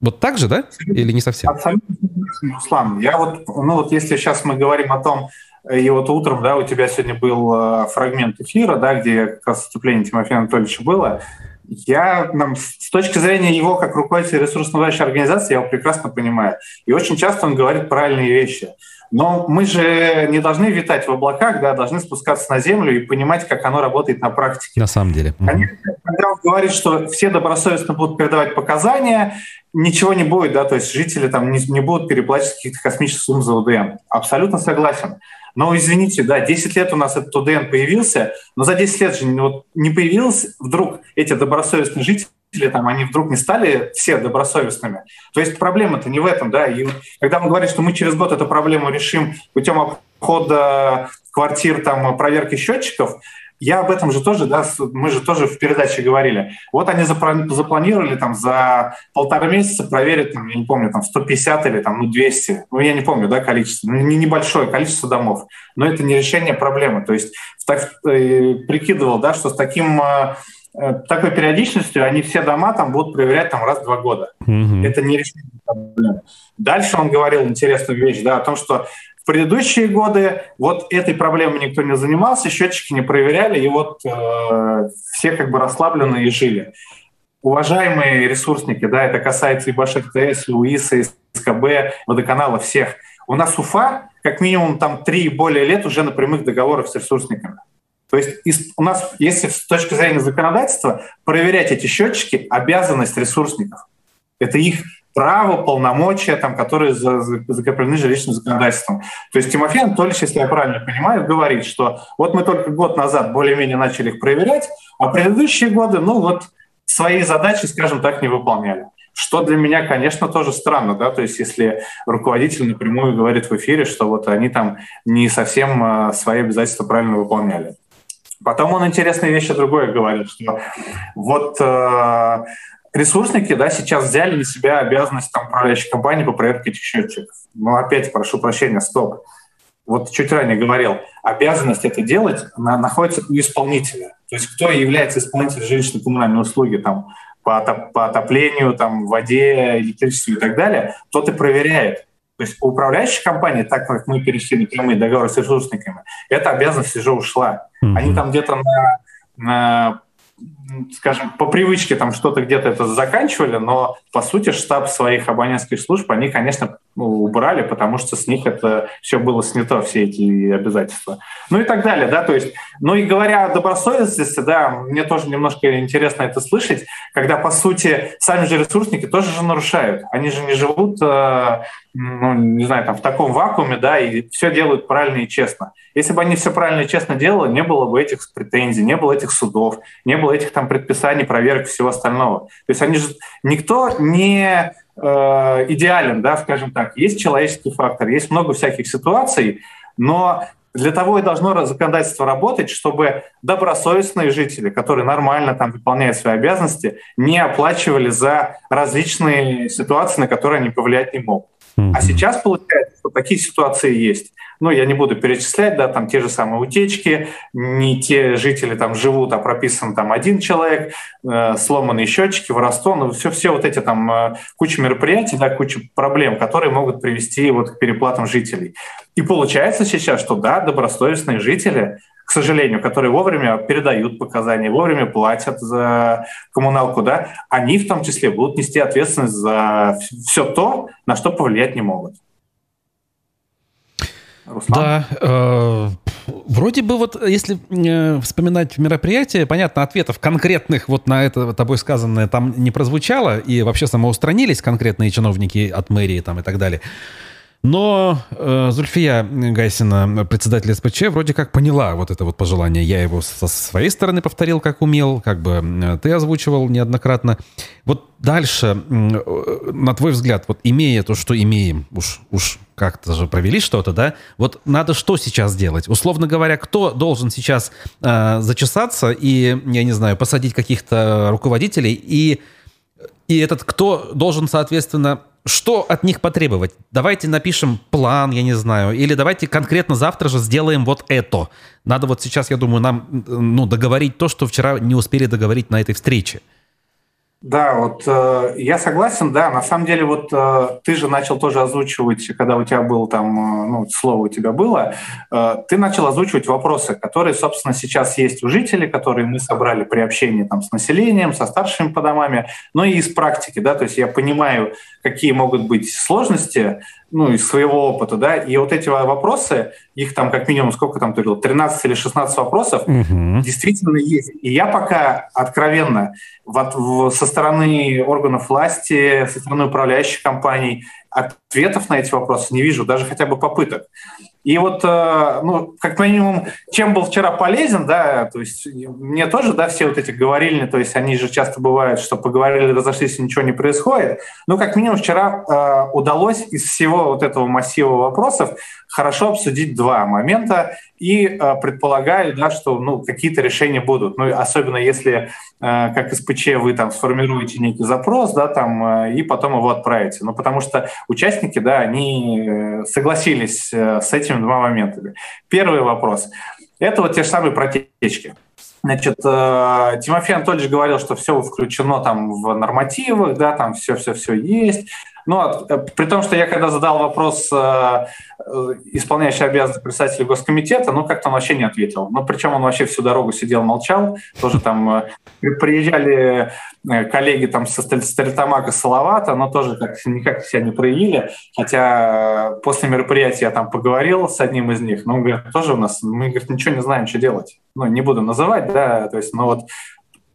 Вот 0.00 0.20
так 0.20 0.38
же, 0.38 0.48
да? 0.48 0.64
Или 0.86 1.12
не 1.12 1.20
совсем? 1.20 1.50
Абсолютно, 1.50 1.96
Руслан. 2.54 2.98
Я 3.00 3.18
вот, 3.18 3.46
ну 3.48 3.74
вот 3.74 3.92
если 3.92 4.16
сейчас 4.16 4.44
мы 4.44 4.56
говорим 4.56 4.92
о 4.92 5.02
том, 5.02 5.28
и 5.70 5.88
вот 5.90 6.08
утром, 6.10 6.42
да, 6.42 6.56
у 6.56 6.62
тебя 6.62 6.86
сегодня 6.86 7.14
был 7.14 7.52
э, 7.54 7.86
фрагмент 7.88 8.40
эфира, 8.40 8.76
да, 8.76 9.00
где 9.00 9.26
как 9.26 9.46
раз 9.46 9.64
выступление 9.64 10.04
Тимофея 10.04 10.38
Анатольевича 10.38 10.84
было, 10.84 11.22
я, 11.68 12.30
нам, 12.32 12.54
с 12.54 12.90
точки 12.90 13.18
зрения 13.18 13.56
его 13.56 13.76
как 13.76 13.96
руководителя 13.96 14.42
ресурсно 14.42 14.86
организации, 14.86 15.54
я 15.54 15.60
его 15.60 15.68
прекрасно 15.68 16.08
понимаю. 16.08 16.56
И 16.84 16.92
очень 16.92 17.16
часто 17.16 17.46
он 17.46 17.56
говорит 17.56 17.88
правильные 17.88 18.30
вещи. 18.30 18.68
Но 19.10 19.46
мы 19.48 19.64
же 19.64 20.26
не 20.30 20.40
должны 20.40 20.66
витать 20.66 21.06
в 21.06 21.12
облаках, 21.12 21.60
да, 21.60 21.74
должны 21.74 22.00
спускаться 22.00 22.52
на 22.52 22.60
землю 22.60 22.94
и 22.94 23.06
понимать, 23.06 23.46
как 23.46 23.64
оно 23.64 23.80
работает 23.80 24.20
на 24.20 24.30
практике. 24.30 24.80
На 24.80 24.86
самом 24.86 25.12
деле. 25.12 25.34
Конечно, 25.38 25.76
когда 26.02 26.28
он 26.28 26.38
говорит, 26.42 26.72
что 26.72 27.06
все 27.08 27.30
добросовестно 27.30 27.94
будут 27.94 28.18
передавать 28.18 28.54
показания, 28.54 29.36
ничего 29.72 30.12
не 30.14 30.24
будет, 30.24 30.52
да, 30.52 30.64
то 30.64 30.74
есть 30.74 30.92
жители 30.92 31.28
там 31.28 31.50
не, 31.50 31.58
не 31.70 31.80
будут 31.80 32.08
переплачивать 32.08 32.56
каких-то 32.56 32.82
космических 32.82 33.22
сумм 33.22 33.42
за 33.42 33.54
УДН. 33.54 33.98
Абсолютно 34.08 34.58
согласен. 34.58 35.16
Но 35.54 35.74
извините, 35.74 36.22
да, 36.22 36.40
10 36.40 36.76
лет 36.76 36.92
у 36.92 36.96
нас 36.96 37.16
этот 37.16 37.34
УДН 37.34 37.70
появился, 37.70 38.34
но 38.56 38.64
за 38.64 38.74
10 38.74 39.00
лет 39.00 39.18
же 39.18 39.26
вот 39.40 39.64
не 39.74 39.90
появилось 39.90 40.54
вдруг 40.60 41.00
эти 41.14 41.32
добросовестные 41.32 42.04
жители, 42.04 42.28
там, 42.72 42.88
они 42.88 43.04
вдруг 43.04 43.30
не 43.30 43.36
стали 43.36 43.90
все 43.94 44.18
добросовестными. 44.18 45.02
То 45.34 45.40
есть 45.40 45.58
проблема-то 45.58 46.08
не 46.08 46.20
в 46.20 46.26
этом, 46.26 46.50
да. 46.50 46.66
И 46.66 46.86
когда 47.20 47.40
мы 47.40 47.48
говорим, 47.48 47.68
что 47.68 47.82
мы 47.82 47.92
через 47.92 48.14
год 48.14 48.32
эту 48.32 48.46
проблему 48.46 48.90
решим 48.90 49.34
путем 49.52 49.78
обхода 49.78 51.10
квартир, 51.32 51.82
там, 51.82 52.16
проверки 52.16 52.56
счетчиков, 52.56 53.20
я 53.58 53.80
об 53.80 53.90
этом 53.90 54.12
же 54.12 54.22
тоже, 54.22 54.46
да, 54.46 54.66
мы 54.92 55.10
же 55.10 55.20
тоже 55.20 55.46
в 55.46 55.58
передаче 55.58 56.02
говорили. 56.02 56.52
Вот 56.72 56.90
они 56.90 57.04
запланировали 57.04 58.14
там 58.16 58.34
за 58.34 58.96
полтора 59.14 59.48
месяца 59.48 59.84
проверить, 59.84 60.34
там, 60.34 60.46
я 60.48 60.60
не 60.60 60.66
помню, 60.66 60.90
там 60.92 61.02
150 61.02 61.66
или 61.66 61.80
там, 61.80 61.98
ну, 61.98 62.10
200, 62.10 62.66
ну, 62.70 62.80
я 62.80 62.92
не 62.92 63.00
помню, 63.00 63.28
да, 63.28 63.40
количество, 63.40 63.90
ну, 63.90 63.98
не 63.98 64.16
небольшое 64.16 64.66
количество 64.66 65.08
домов, 65.08 65.46
но 65.74 65.86
это 65.86 66.02
не 66.02 66.18
решение 66.18 66.52
проблемы. 66.52 67.04
То 67.06 67.14
есть 67.14 67.34
так, 67.66 67.94
э, 68.06 68.54
прикидывал, 68.68 69.18
да, 69.18 69.32
что 69.32 69.48
с 69.48 69.56
таким 69.56 70.02
э, 70.02 70.36
такой 71.08 71.30
периодичностью 71.30 72.04
они 72.04 72.22
все 72.22 72.42
дома 72.42 72.72
там 72.72 72.92
будут 72.92 73.14
проверять 73.14 73.50
там 73.50 73.64
раз 73.64 73.80
в 73.80 73.84
два 73.84 73.96
года. 73.96 74.32
Mm-hmm. 74.46 74.86
Это 74.86 75.02
не 75.02 75.16
решение 75.16 75.50
проблемы. 75.64 76.22
Дальше 76.58 76.96
он 76.98 77.10
говорил 77.10 77.42
интересную 77.42 77.98
вещь, 77.98 78.22
да, 78.22 78.36
о 78.36 78.40
том, 78.40 78.56
что 78.56 78.86
предыдущие 79.26 79.88
годы 79.88 80.42
вот 80.58 80.86
этой 80.90 81.14
проблемой 81.14 81.68
никто 81.68 81.82
не 81.82 81.96
занимался, 81.96 82.48
счетчики 82.48 82.92
не 82.92 83.02
проверяли, 83.02 83.58
и 83.58 83.68
вот 83.68 84.00
э, 84.04 84.88
все 85.12 85.32
как 85.32 85.50
бы 85.50 85.58
расслабленно 85.58 86.16
и 86.16 86.30
жили. 86.30 86.72
Уважаемые 87.42 88.28
ресурсники, 88.28 88.86
да, 88.86 89.04
это 89.04 89.18
касается 89.18 89.70
и 89.70 89.72
Башек 89.72 90.06
ТС, 90.12 90.48
и 90.48 90.52
УИСа, 90.52 90.96
и 90.96 91.02
СКБ, 91.34 91.94
водоканала, 92.06 92.58
всех. 92.58 92.96
У 93.26 93.34
нас 93.34 93.58
Уфа 93.58 94.08
как 94.22 94.40
минимум 94.40 94.78
там 94.78 95.04
три 95.04 95.22
и 95.22 95.28
более 95.28 95.64
лет 95.64 95.84
уже 95.86 96.02
на 96.02 96.12
прямых 96.12 96.44
договорах 96.44 96.86
с 96.86 96.94
ресурсниками. 96.94 97.56
То 98.10 98.16
есть 98.16 98.72
у 98.76 98.82
нас, 98.82 99.14
если 99.18 99.48
с 99.48 99.66
точки 99.66 99.94
зрения 99.94 100.20
законодательства, 100.20 101.02
проверять 101.24 101.72
эти 101.72 101.86
счетчики– 101.86 102.46
обязанность 102.50 103.16
ресурсников. 103.16 103.80
Это 104.38 104.58
их 104.58 104.82
право, 105.16 105.62
полномочия, 105.62 106.36
там, 106.36 106.56
которые 106.56 106.94
закреплены 106.94 107.96
жилищным 107.96 108.34
законодательством. 108.34 109.00
То 109.32 109.38
есть 109.38 109.50
Тимофей 109.50 109.82
Анатольевич, 109.82 110.20
если 110.20 110.40
я 110.40 110.46
правильно 110.46 110.80
понимаю, 110.80 111.26
говорит, 111.26 111.64
что 111.64 112.02
вот 112.18 112.34
мы 112.34 112.42
только 112.42 112.70
год 112.70 112.98
назад 112.98 113.32
более-менее 113.32 113.78
начали 113.78 114.10
их 114.10 114.20
проверять, 114.20 114.68
а 114.98 115.08
предыдущие 115.08 115.70
годы, 115.70 116.00
ну 116.00 116.20
вот, 116.20 116.44
свои 116.84 117.22
задачи, 117.22 117.64
скажем 117.64 118.02
так, 118.02 118.20
не 118.20 118.28
выполняли. 118.28 118.86
Что 119.14 119.42
для 119.42 119.56
меня, 119.56 119.86
конечно, 119.86 120.28
тоже 120.28 120.52
странно, 120.52 120.94
да, 120.94 121.10
то 121.10 121.22
есть 121.22 121.38
если 121.38 121.82
руководитель 122.04 122.68
напрямую 122.68 123.16
говорит 123.16 123.48
в 123.48 123.56
эфире, 123.56 123.86
что 123.86 124.06
вот 124.08 124.28
они 124.28 124.50
там 124.50 124.76
не 125.06 125.30
совсем 125.30 125.82
а, 125.82 126.12
свои 126.12 126.40
обязательства 126.40 126.84
правильно 126.84 127.16
выполняли. 127.16 127.76
Потом 128.44 128.72
он 128.72 128.86
интересные 128.86 129.32
вещи 129.32 129.54
другое 129.54 129.92
говорит, 129.92 130.28
что 130.28 130.60
вот 131.14 131.56
э, 131.60 132.44
ресурсники 132.92 133.54
да, 133.54 133.70
сейчас 133.70 134.04
взяли 134.04 134.36
на 134.36 134.44
себя 134.44 134.78
обязанность 134.78 135.32
там, 135.32 135.46
управляющей 135.46 135.90
компании 135.90 136.24
по 136.24 136.32
проверке 136.32 136.70
этих 136.70 136.82
счетчиков. 136.82 137.34
Ну, 137.54 137.76
опять 137.76 138.12
прошу 138.12 138.38
прощения, 138.38 138.80
стоп. 138.80 139.24
Вот 139.86 140.10
чуть 140.10 140.32
ранее 140.32 140.56
говорил, 140.56 140.96
обязанность 141.22 141.84
это 141.84 142.02
делать 142.02 142.44
она 142.56 142.76
находится 142.76 143.22
у 143.28 143.34
исполнителя. 143.34 144.16
То 144.28 144.36
есть 144.36 144.48
кто 144.54 144.70
является 144.70 145.20
исполнителем 145.20 145.62
жилищно-коммунальной 145.62 146.40
услуги 146.40 146.76
там, 146.78 147.14
по, 147.44 147.60
по 147.94 148.06
отоплению, 148.06 148.74
там, 148.74 149.06
воде, 149.06 149.78
электричеству 149.78 150.32
и 150.32 150.36
так 150.36 150.56
далее, 150.56 150.96
тот 151.10 151.28
и 151.28 151.32
проверяет. 151.32 152.05
То 152.36 152.44
есть 152.44 152.56
у 152.60 152.68
управляющей 152.68 153.22
компании, 153.22 153.62
так 153.62 153.86
как 153.86 154.06
мы 154.06 154.22
перешли 154.22 154.58
на 154.58 154.66
прямые 154.66 154.98
договоры 154.98 155.28
с 155.28 155.36
ресурсниками, 155.36 156.02
эта 156.28 156.50
обязанность 156.50 156.96
уже 156.96 157.12
ушла. 157.12 157.68
Mm-hmm. 157.82 157.96
Они 157.96 158.14
там 158.14 158.30
где-то 158.30 158.56
на, 158.56 158.98
на 159.36 160.00
скажем, 160.92 161.30
по 161.30 161.46
привычке 161.46 161.96
там 161.96 162.12
что-то 162.12 162.42
где-то 162.42 162.68
это 162.68 162.86
заканчивали, 162.86 163.56
но 163.56 163.96
по 164.12 164.22
сути 164.22 164.52
штаб 164.52 164.88
своих 164.88 165.28
абонентских 165.28 165.80
служб 165.80 166.10
они, 166.10 166.28
конечно, 166.28 166.78
убрали, 166.96 167.62
потому 167.62 167.98
что 167.98 168.16
с 168.16 168.26
них 168.26 168.46
это 168.46 168.88
все 169.02 169.18
было 169.18 169.42
снято, 169.42 169.82
все 169.82 170.04
эти 170.04 170.50
обязательства. 170.50 171.18
Ну 171.50 171.60
и 171.60 171.64
так 171.64 171.82
далее, 171.82 172.08
да, 172.08 172.22
то 172.22 172.34
есть, 172.34 172.54
ну 172.80 172.94
и 172.94 173.04
говоря 173.04 173.46
о 173.46 173.54
добросовестности, 173.54 174.40
да, 174.40 174.70
мне 174.70 175.04
тоже 175.04 175.28
немножко 175.28 175.78
интересно 175.78 176.22
это 176.22 176.40
слышать, 176.40 176.84
когда, 177.12 177.36
по 177.36 177.50
сути, 177.50 178.12
сами 178.18 178.46
же 178.46 178.58
ресурсники 178.58 179.06
тоже 179.06 179.30
же 179.30 179.42
нарушают. 179.44 180.02
Они 180.10 180.30
же 180.30 180.42
не 180.42 180.54
живут, 180.54 181.00
э, 181.02 181.62
ну, 181.94 182.34
не 182.34 182.64
знаю, 182.64 182.84
там, 182.84 182.96
в 182.96 183.00
таком 183.00 183.32
вакууме, 183.32 183.76
да, 183.76 183.98
и 183.98 184.28
все 184.30 184.50
делают 184.50 184.86
правильно 184.86 185.18
и 185.18 185.28
честно. 185.28 185.72
Если 185.94 186.12
бы 186.12 186.22
они 186.22 186.36
все 186.36 186.50
правильно 186.50 186.82
и 186.82 186.88
честно 186.88 187.14
делали, 187.14 187.52
не 187.52 187.62
было 187.62 187.86
бы 187.86 188.00
этих 188.00 188.32
претензий, 188.34 188.84
не 188.84 188.96
было 188.96 189.12
этих 189.12 189.30
судов, 189.30 189.78
не 190.04 190.16
было 190.16 190.32
этих 190.32 190.52
там 190.52 190.68
предписаний, 190.68 191.24
проверок, 191.24 191.66
всего 191.66 191.88
остального. 191.88 192.40
То 192.40 192.70
есть 192.70 192.82
они 192.82 192.96
же... 192.96 193.08
Никто 193.42 193.90
не 193.98 194.74
идеален, 194.96 196.22
да, 196.22 196.36
скажем 196.36 196.70
так. 196.70 196.96
Есть 196.96 197.20
человеческий 197.20 197.70
фактор, 197.70 198.08
есть 198.08 198.30
много 198.30 198.54
всяких 198.54 198.86
ситуаций, 198.86 199.62
но 199.96 200.44
для 200.76 200.92
того 200.92 201.18
и 201.18 201.22
должно 201.22 201.64
законодательство 201.64 202.26
работать, 202.26 202.70
чтобы 202.70 203.22
добросовестные 203.42 204.30
жители, 204.30 204.68
которые 204.68 205.06
нормально 205.06 205.54
там 205.54 205.72
выполняют 205.72 206.16
свои 206.16 206.34
обязанности, 206.34 206.98
не 207.16 207.38
оплачивали 207.38 208.10
за 208.10 208.58
различные 208.68 209.70
ситуации, 209.70 210.20
на 210.20 210.28
которые 210.28 210.60
они 210.60 210.70
повлиять 210.70 211.14
не 211.14 211.20
могут. 211.20 211.55
А 211.76 212.00
сейчас 212.00 212.40
получается, 212.40 212.96
что 212.98 213.10
такие 213.10 213.38
ситуации 213.38 213.94
есть 213.94 214.32
ну, 214.60 214.70
я 214.70 214.86
не 214.86 214.94
буду 214.94 215.16
перечислять, 215.16 215.76
да, 215.76 215.88
там 215.88 216.06
те 216.06 216.20
же 216.20 216.28
самые 216.28 216.60
утечки, 216.60 217.28
не 217.52 218.00
те 218.00 218.36
жители 218.36 218.74
там 218.74 218.94
живут, 218.94 219.32
а 219.32 219.38
прописан 219.38 219.94
там 219.94 220.12
один 220.12 220.38
человек, 220.38 220.92
э, 221.28 221.56
сломанные 221.56 222.06
счетчики, 222.06 222.52
воровство, 222.52 222.94
ну, 222.94 223.10
все, 223.10 223.30
все 223.30 223.50
вот 223.50 223.64
эти 223.64 223.80
там 223.80 224.10
э, 224.10 224.36
куча 224.56 224.80
мероприятий, 224.80 225.36
да, 225.36 225.50
куча 225.50 225.80
проблем, 225.94 226.38
которые 226.38 226.70
могут 226.70 227.00
привести 227.00 227.50
вот 227.50 227.72
к 227.72 227.78
переплатам 227.78 228.26
жителей. 228.26 228.74
И 229.14 229.22
получается 229.22 229.84
сейчас, 229.84 230.20
что 230.20 230.36
да, 230.36 230.60
добросовестные 230.60 231.38
жители, 231.38 231.98
к 232.26 232.32
сожалению, 232.32 232.82
которые 232.82 233.12
вовремя 233.12 233.56
передают 233.56 234.18
показания, 234.18 234.68
вовремя 234.68 235.06
платят 235.06 235.60
за 235.60 236.26
коммуналку, 236.52 237.00
да, 237.00 237.28
они 237.48 237.78
в 237.78 237.86
том 237.86 238.02
числе 238.02 238.30
будут 238.30 238.58
нести 238.58 238.80
ответственность 238.80 239.34
за 239.34 239.96
все 240.26 240.44
то, 240.44 240.88
на 241.06 241.14
что 241.14 241.30
повлиять 241.30 241.76
не 241.76 241.82
могут. 241.82 242.16
Руслан? 244.44 244.80
Да, 244.80 245.08
э, 245.20 245.88
вроде 246.46 246.82
бы 246.82 246.98
вот, 246.98 247.20
если 247.28 247.58
э, 247.70 248.20
вспоминать 248.20 248.76
мероприятие, 248.76 249.46
понятно, 249.46 249.82
ответов 249.82 250.18
конкретных 250.18 250.88
вот 250.88 251.06
на 251.06 251.24
это 251.24 251.52
тобой 251.52 251.78
сказанное 251.78 252.26
там 252.26 252.54
не 252.56 252.72
прозвучало, 252.72 253.38
и 253.38 253.62
вообще 253.62 253.86
самоустранились 253.86 254.60
конкретные 254.60 255.10
чиновники 255.10 255.68
от 255.68 255.90
мэрии 255.90 256.20
там 256.20 256.40
и 256.40 256.42
так 256.42 256.58
далее. 256.58 256.80
Но 257.66 258.22
э, 258.30 258.68
Зульфия 258.70 259.24
Гайсина, 259.24 260.24
председатель 260.24 260.72
СПЧ, 260.72 261.08
вроде 261.08 261.34
как 261.34 261.50
поняла 261.50 261.96
вот 261.96 262.12
это 262.12 262.24
вот 262.24 262.36
пожелание. 262.36 262.84
Я 262.84 263.02
его 263.02 263.20
со 263.20 263.48
своей 263.48 263.90
стороны 263.90 264.22
повторил, 264.22 264.60
как 264.60 264.82
умел, 264.82 265.20
как 265.20 265.42
бы 265.42 265.98
ты 266.00 266.12
озвучивал 266.12 266.68
неоднократно. 266.68 267.38
Вот 267.84 268.10
дальше, 268.20 268.84
э, 268.88 269.70
на 269.72 269.94
твой 269.94 270.12
взгляд, 270.12 270.44
вот 270.46 270.60
имея 270.62 271.02
то, 271.02 271.16
что 271.16 271.36
имеем, 271.36 271.86
уж, 271.90 272.20
уж 272.30 272.60
как-то 272.76 273.14
же 273.14 273.26
провели 273.26 273.58
что-то, 273.58 273.92
да? 273.92 274.14
Вот 274.38 274.60
надо 274.64 274.94
что 274.94 275.16
сейчас 275.16 275.56
делать? 275.56 275.88
Условно 275.88 276.28
говоря, 276.28 276.56
кто 276.58 276.92
должен 276.92 277.30
сейчас 277.30 277.72
э, 278.00 278.38
зачесаться 278.42 279.10
и, 279.10 279.60
я 279.66 279.82
не 279.82 279.92
знаю, 279.92 280.16
посадить 280.16 280.54
каких-то 280.54 281.28
руководителей 281.32 282.00
и 282.00 282.40
и 283.28 283.38
этот 283.38 283.64
кто 283.64 284.12
должен, 284.14 284.46
соответственно, 284.46 285.22
что 285.46 285.86
от 285.88 286.02
них 286.02 286.20
потребовать? 286.20 286.74
Давайте 286.90 287.28
напишем 287.28 287.78
план, 287.90 288.32
я 288.32 288.42
не 288.42 288.54
знаю, 288.54 288.96
или 288.96 289.14
давайте 289.14 289.46
конкретно 289.46 289.94
завтра 289.94 290.28
же 290.28 290.38
сделаем 290.38 290.84
вот 290.84 291.04
это. 291.08 291.48
Надо 291.84 292.06
вот 292.06 292.20
сейчас, 292.20 292.50
я 292.50 292.56
думаю, 292.56 292.80
нам 292.80 293.24
ну, 293.26 293.66
договорить 293.66 294.18
то, 294.18 294.28
что 294.28 294.46
вчера 294.46 294.78
не 294.78 294.94
успели 294.94 295.26
договорить 295.26 295.70
на 295.70 295.80
этой 295.80 295.94
встрече. 295.94 296.40
Да, 297.46 297.74
вот 297.76 298.02
э, 298.08 298.54
я 298.56 298.76
согласен, 298.76 299.32
да, 299.32 299.50
на 299.50 299.62
самом 299.62 299.86
деле 299.86 300.04
вот 300.04 300.32
э, 300.32 300.68
ты 300.82 300.96
же 300.96 301.06
начал 301.06 301.38
тоже 301.38 301.60
озвучивать, 301.60 302.26
когда 302.36 302.56
у 302.56 302.64
тебя 302.64 302.82
был 302.82 303.06
там, 303.06 303.38
э, 303.38 303.66
ну, 303.68 303.86
слово 303.88 304.22
у 304.22 304.28
тебя 304.28 304.50
было, 304.50 304.94
э, 305.30 305.56
ты 305.68 305.78
начал 305.78 306.08
озвучивать 306.08 306.48
вопросы, 306.48 306.96
которые, 306.96 307.34
собственно, 307.34 307.72
сейчас 307.72 308.18
есть 308.18 308.42
у 308.42 308.48
жителей, 308.48 308.88
которые 308.88 309.28
мы 309.28 309.38
собрали 309.38 309.84
при 309.84 310.00
общении 310.00 310.42
там 310.42 310.60
с 310.60 310.72
населением, 310.72 311.32
со 311.32 311.46
старшими 311.46 311.92
по 311.92 312.02
домами, 312.02 312.48
но 312.74 312.84
и 312.84 312.94
из 312.94 313.14
практики, 313.14 313.60
да, 313.60 313.76
то 313.76 313.84
есть 313.84 313.96
я 313.96 314.08
понимаю, 314.08 314.72
какие 315.04 315.30
могут 315.30 315.68
быть 315.68 315.88
сложности, 315.88 316.80
ну, 317.10 317.32
из 317.32 317.46
своего 317.46 317.88
опыта, 317.88 318.16
да, 318.16 318.36
и 318.36 318.56
вот 318.56 318.72
эти 318.72 318.88
вопросы, 318.88 319.72
их 319.94 320.14
там 320.14 320.30
как 320.30 320.48
минимум, 320.48 320.72
сколько 320.72 320.98
там 320.98 321.14
ты 321.14 321.22
говорил, 321.22 321.40
13 321.40 321.84
или 321.84 321.94
16 321.94 322.36
вопросов, 322.36 322.82
угу. 322.82 323.40
действительно 323.42 323.98
есть. 323.98 324.32
И 324.42 324.52
я 324.52 324.66
пока 324.66 325.28
откровенно 325.32 326.14
вот, 326.44 326.74
в, 326.74 327.10
со 327.10 327.26
стороны 327.26 328.02
органов 328.04 328.48
власти, 328.48 329.26
со 329.26 329.38
стороны 329.38 329.66
управляющих 329.66 330.22
компаний 330.22 330.84
ответов 331.10 331.88
на 331.88 331.98
эти 331.98 332.12
вопросы 332.12 332.52
не 332.52 332.62
вижу, 332.62 332.84
даже 332.84 333.06
хотя 333.06 333.24
бы 333.26 333.38
попыток. 333.38 333.84
И 334.46 334.58
вот, 334.58 334.84
э, 334.84 335.40
ну, 335.42 335.74
как 335.80 335.98
минимум, 335.98 336.46
чем 336.70 336.94
был 336.94 337.04
вчера 337.04 337.32
полезен, 337.32 337.84
да, 337.84 338.26
то 338.26 338.38
есть 338.38 338.64
мне 338.64 339.26
тоже, 339.26 339.54
да, 339.54 339.66
все 339.66 339.88
вот 339.88 339.98
эти 339.98 340.12
говорили, 340.12 340.66
то 340.66 340.78
есть 340.78 340.94
они 340.94 341.16
же 341.16 341.28
часто 341.28 341.60
бывают, 341.60 341.98
что 341.98 342.16
поговорили, 342.16 342.70
разошлись, 342.70 343.18
и 343.18 343.22
ничего 343.22 343.42
не 343.42 343.50
происходит. 343.50 344.20
Но 344.46 344.56
как 344.56 344.76
минимум 344.76 344.98
вчера 344.98 345.42
э, 345.48 345.90
удалось 345.92 346.46
из 346.52 346.62
всего 346.62 347.06
вот 347.06 347.24
этого 347.24 347.48
массива 347.48 347.96
вопросов 347.96 348.56
хорошо 348.96 349.28
обсудить 349.32 349.76
два 349.76 350.06
момента 350.06 350.78
и 350.98 351.26
э, 351.26 351.54
предполагаю, 351.60 352.34
да, 352.34 352.50
что 352.50 352.78
ну, 352.78 353.02
какие-то 353.02 353.42
решения 353.42 353.82
будут. 353.82 354.16
Ну, 354.16 354.34
особенно 354.34 354.78
если, 354.78 355.12
э, 355.12 355.28
как 355.60 356.14
СПЧ, 356.14 356.54
вы 356.56 356.72
там 356.72 356.90
сформируете 356.90 357.58
некий 357.58 357.84
запрос, 357.84 358.32
да, 358.32 358.48
там, 358.48 359.04
э, 359.04 359.14
и 359.14 359.22
потом 359.22 359.52
его 359.52 359.68
отправите. 359.68 360.20
Ну, 360.22 360.32
потому 360.32 360.62
что 360.62 360.88
участники, 361.08 361.58
да, 361.58 361.80
они 361.80 362.40
э, 362.40 362.84
согласились 362.86 363.70
э, 363.74 364.00
с 364.00 364.14
этими 364.14 364.38
двумя 364.38 364.60
моментами. 364.60 365.12
Первый 365.48 365.82
вопрос. 365.82 366.30
Это 366.78 367.02
вот 367.02 367.14
те 367.14 367.22
же 367.22 367.28
самые 367.28 367.52
протечки. 367.52 368.34
Значит, 368.82 369.18
э, 369.22 370.00
Тимофей 370.02 370.36
Анатольевич 370.36 370.70
говорил, 370.70 370.98
что 370.98 371.16
все 371.16 371.42
включено 371.42 372.02
там 372.02 372.30
в 372.32 372.54
нормативах, 372.54 373.36
да, 373.36 373.52
там 373.52 373.74
все-все-все 373.74 374.32
есть. 374.32 374.88
Но 375.26 375.66
э, 375.68 375.78
при 375.78 376.06
том, 376.06 376.22
что 376.22 376.36
я 376.36 376.46
когда 376.46 376.70
задал 376.70 376.98
вопрос 376.98 377.48
э, 377.52 377.56
э, 377.56 378.74
исполняющей 378.92 379.44
обязанности 379.44 379.82
председателя 379.82 380.24
госкомитета, 380.24 380.92
ну, 380.92 381.04
как-то 381.04 381.28
он 381.28 381.34
вообще 381.34 381.56
не 381.56 381.64
ответил. 381.64 382.08
Ну, 382.10 382.24
причем 382.24 382.54
он 382.54 382.62
вообще 382.62 382.86
всю 382.86 383.02
дорогу 383.02 383.32
сидел, 383.32 383.62
молчал. 383.62 384.18
Тоже 384.40 384.60
там 384.60 385.04
приезжали 385.40 386.52
коллеги 387.10 387.46
там 387.46 387.66
со 387.66 387.82
Стерлитамака, 387.82 388.70
Салавата, 388.70 389.34
но 389.34 389.50
тоже 389.50 389.76
как, 389.76 389.96
никак 390.06 390.44
себя 390.44 390.62
не 390.62 390.70
проявили. 390.70 391.30
Хотя 391.56 392.52
после 392.62 392.88
мероприятия 392.88 393.46
я 393.46 393.50
там 393.50 393.70
поговорил 393.70 394.28
с 394.28 394.40
одним 394.40 394.70
из 394.70 394.80
них, 394.80 395.04
но 395.04 395.14
он 395.14 395.22
говорит, 395.22 395.50
тоже 395.52 395.74
у 395.74 395.76
нас, 395.76 396.02
мы, 396.02 396.28
говорит, 396.28 396.48
ничего 396.48 396.74
не 396.74 396.82
знаем, 396.82 397.06
что 397.06 397.18
делать. 397.18 397.58
Ну, 397.74 397.86
не 397.86 398.00
буду 398.00 398.22
называть, 398.22 398.72
да, 398.72 399.08
то 399.08 399.16
есть, 399.16 399.34
ну 399.34 399.44
вот 399.44 399.64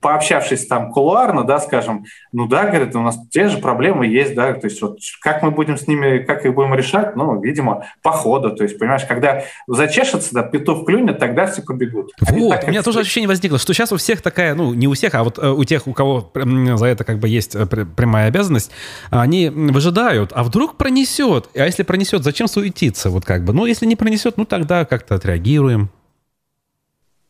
пообщавшись 0.02 0.68
там 0.68 0.92
кулуарно, 0.92 1.44
да, 1.44 1.60
скажем, 1.60 2.06
ну 2.32 2.48
да, 2.48 2.66
говорит, 2.66 2.96
у 2.96 3.02
нас 3.02 3.18
те 3.30 3.48
же 3.48 3.60
проблемы 3.60 4.08
есть, 4.08 4.34
да, 4.34 4.54
то 4.54 4.68
есть 4.68 4.82
вот 4.82 4.98
как 5.22 5.44
мы 5.44 5.52
будем 5.52 5.78
с 5.78 5.88
ними, 5.88 6.20
как 6.20 6.46
их 6.46 6.54
будем 6.54 6.74
решать, 6.74 7.16
ну, 7.16 7.40
видимо, 7.40 7.86
по 8.02 8.12
ходу, 8.12 8.56
то 8.56 8.64
есть, 8.64 8.80
понимаешь, 8.80 9.06
когда 9.06 9.44
зачешется, 9.68 10.34
да, 10.34 10.44
петух 10.44 10.86
клюнет, 10.86 11.20
тогда 11.20 11.46
все 11.46 11.62
побегут. 11.62 12.12
Они 12.26 12.42
вот, 12.42 12.50
так, 12.50 12.64
у 12.66 12.68
меня 12.72 12.82
тоже 12.82 13.00
ощущение 13.00 13.28
возникло, 13.28 13.60
что 13.60 13.74
сейчас 13.74 13.92
у 13.92 13.98
всех 13.98 14.22
такая, 14.22 14.56
ну, 14.56 14.74
не 14.74 14.88
у 14.88 14.94
всех, 14.94 15.14
а 15.14 15.24
вот 15.24 15.38
э, 15.38 15.50
у 15.50 15.64
тех, 15.64 15.88
у 15.88 15.94
кого 15.94 16.32
за 16.34 16.86
это 16.86 17.04
как 17.04 17.20
бы 17.20 17.30
есть 17.30 17.56
э, 17.56 17.66
прямая 17.66 18.28
обязанность, 18.28 18.72
они 19.12 19.50
выжидают, 19.50 20.32
а 20.34 20.44
вдруг 20.44 20.78
пронесет, 20.78 21.50
а 21.56 21.66
если 21.66 21.84
пронесет, 21.84 22.24
зачем 22.24 22.48
суетиться, 22.48 23.10
вот 23.10 23.24
как 23.26 23.46
бы, 23.46 23.54
ну, 23.54 23.66
если 23.66 23.86
не 23.86 23.96
пронесет, 23.96 24.38
ну, 24.38 24.46
тогда 24.46 24.86
как-то 24.86 25.16
отреагируем. 25.16 25.90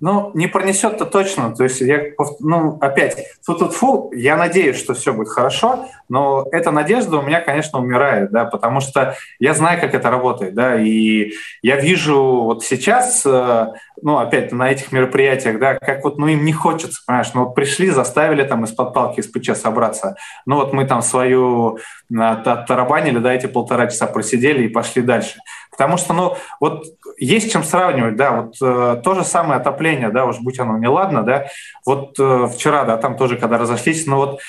Ну, 0.02 0.32
не 0.34 0.48
пронесет-то 0.48 1.06
точно. 1.06 1.56
То 1.56 1.64
есть, 1.64 1.80
я, 1.80 2.02
ну, 2.40 2.78
опять, 2.82 3.18
тут 3.46 3.60
тут 3.60 3.74
фу, 3.74 4.12
я 4.16 4.36
надеюсь, 4.36 4.78
что 4.78 4.96
все 4.96 5.14
будет 5.14 5.30
хорошо, 5.30 5.86
но 6.10 6.48
эта 6.52 6.72
надежда 6.72 7.18
у 7.18 7.22
меня, 7.22 7.40
конечно, 7.40 7.80
умирает, 7.80 8.32
да, 8.32 8.46
потому 8.46 8.80
что 8.80 9.16
я 9.40 9.54
знаю, 9.54 9.80
как 9.80 9.94
это 9.94 10.10
работает, 10.10 10.56
да, 10.56 10.82
и 10.82 11.34
я 11.62 11.78
вижу 11.78 12.20
вот 12.20 12.64
сейчас, 12.64 13.24
э, 13.26 13.68
ну, 14.02 14.18
опять 14.18 14.52
на 14.52 14.72
этих 14.72 14.92
мероприятиях, 14.92 15.60
да, 15.60 15.76
как 15.76 16.04
вот, 16.04 16.18
ну, 16.18 16.28
им 16.28 16.44
не 16.46 16.54
хочется, 16.54 17.02
понимаешь, 17.06 17.32
ну, 17.36 17.46
вот 17.46 17.54
пришли, 17.54 17.92
заставили 17.92 18.44
там 18.44 18.66
из-под 18.66 18.96
палки, 18.96 19.20
из 19.20 19.28
ПЧ 19.28 19.52
собраться, 19.56 20.16
ну, 20.48 20.56
вот 20.56 20.74
мы 20.74 20.86
там 20.86 21.04
свою 21.04 21.78
тарабанили, 22.10 23.20
да, 23.20 23.34
эти 23.34 23.46
полтора 23.46 23.86
часа 23.86 24.08
просидели 24.08 24.64
и 24.64 24.70
пошли 24.70 25.04
дальше. 25.04 25.38
Потому 25.82 25.98
что, 25.98 26.14
ну, 26.14 26.36
вот 26.60 26.86
есть 27.18 27.52
чем 27.52 27.64
сравнивать, 27.64 28.16
да, 28.16 28.32
вот 28.34 28.56
э, 28.62 29.02
то 29.04 29.16
же 29.16 29.24
самое 29.24 29.60
отопление, 29.60 30.12
да, 30.12 30.26
уж 30.28 30.38
будь 30.38 30.60
оно 30.60 30.78
неладно, 30.78 31.24
да, 31.24 31.48
вот 31.88 32.20
э, 32.20 32.48
вчера, 32.54 32.84
да, 32.84 32.98
там 32.98 33.18
тоже, 33.18 33.36
когда 33.36 33.58
разошлись, 33.58 34.06
но 34.06 34.18
вот 34.18 34.42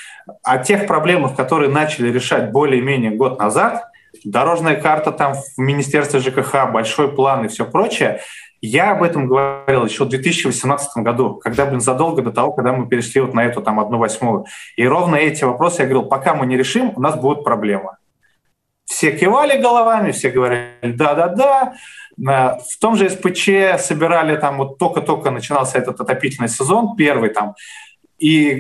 о 0.43 0.59
тех 0.59 0.87
проблемах, 0.87 1.35
которые 1.35 1.71
начали 1.71 2.13
решать 2.13 2.53
более-менее 2.53 3.13
год 3.13 3.39
назад, 3.39 3.83
дорожная 4.25 4.79
карта 4.79 5.11
там 5.11 5.33
в 5.33 5.59
Министерстве 5.59 6.21
ЖКХ, 6.21 6.71
большой 6.71 7.11
план 7.11 7.47
и 7.47 7.49
все 7.49 7.65
прочее, 7.65 8.21
я 8.61 8.93
об 8.93 9.03
этом 9.03 9.27
говорил 9.27 9.87
еще 9.87 10.05
в 10.05 10.11
2018 10.11 10.99
году, 10.99 11.37
когда, 11.37 11.65
блин, 11.65 11.81
задолго 11.81 12.21
до 12.21 12.31
того, 12.31 12.53
когда 12.53 12.75
мы 12.75 12.87
перешли 12.89 13.23
вот 13.23 13.33
на 13.33 13.43
эту 13.43 13.63
там 13.63 13.81
одну 13.81 13.97
восьмую. 13.97 14.45
И 14.77 14.87
ровно 14.87 15.17
эти 15.17 15.45
вопросы 15.45 15.81
я 15.81 15.89
говорил, 15.89 16.11
пока 16.11 16.35
мы 16.35 16.45
не 16.45 16.59
решим, 16.59 16.93
у 16.95 17.01
нас 17.01 17.17
будет 17.17 17.43
проблема 17.43 17.97
все 18.85 19.13
кивали 19.13 19.61
головами, 19.61 20.13
все 20.13 20.31
говорили 20.31 20.71
«да-да-да». 20.83 21.75
Э, 22.19 22.59
в 22.59 22.79
том 22.81 22.97
же 22.97 23.09
СПЧ 23.09 23.79
собирали 23.79 24.37
там, 24.37 24.59
вот 24.59 24.79
только-только 24.79 25.31
начинался 25.31 25.79
этот 25.79 26.01
отопительный 26.01 26.49
сезон, 26.49 26.97
первый 26.97 27.31
там, 27.31 27.55
и 28.19 28.55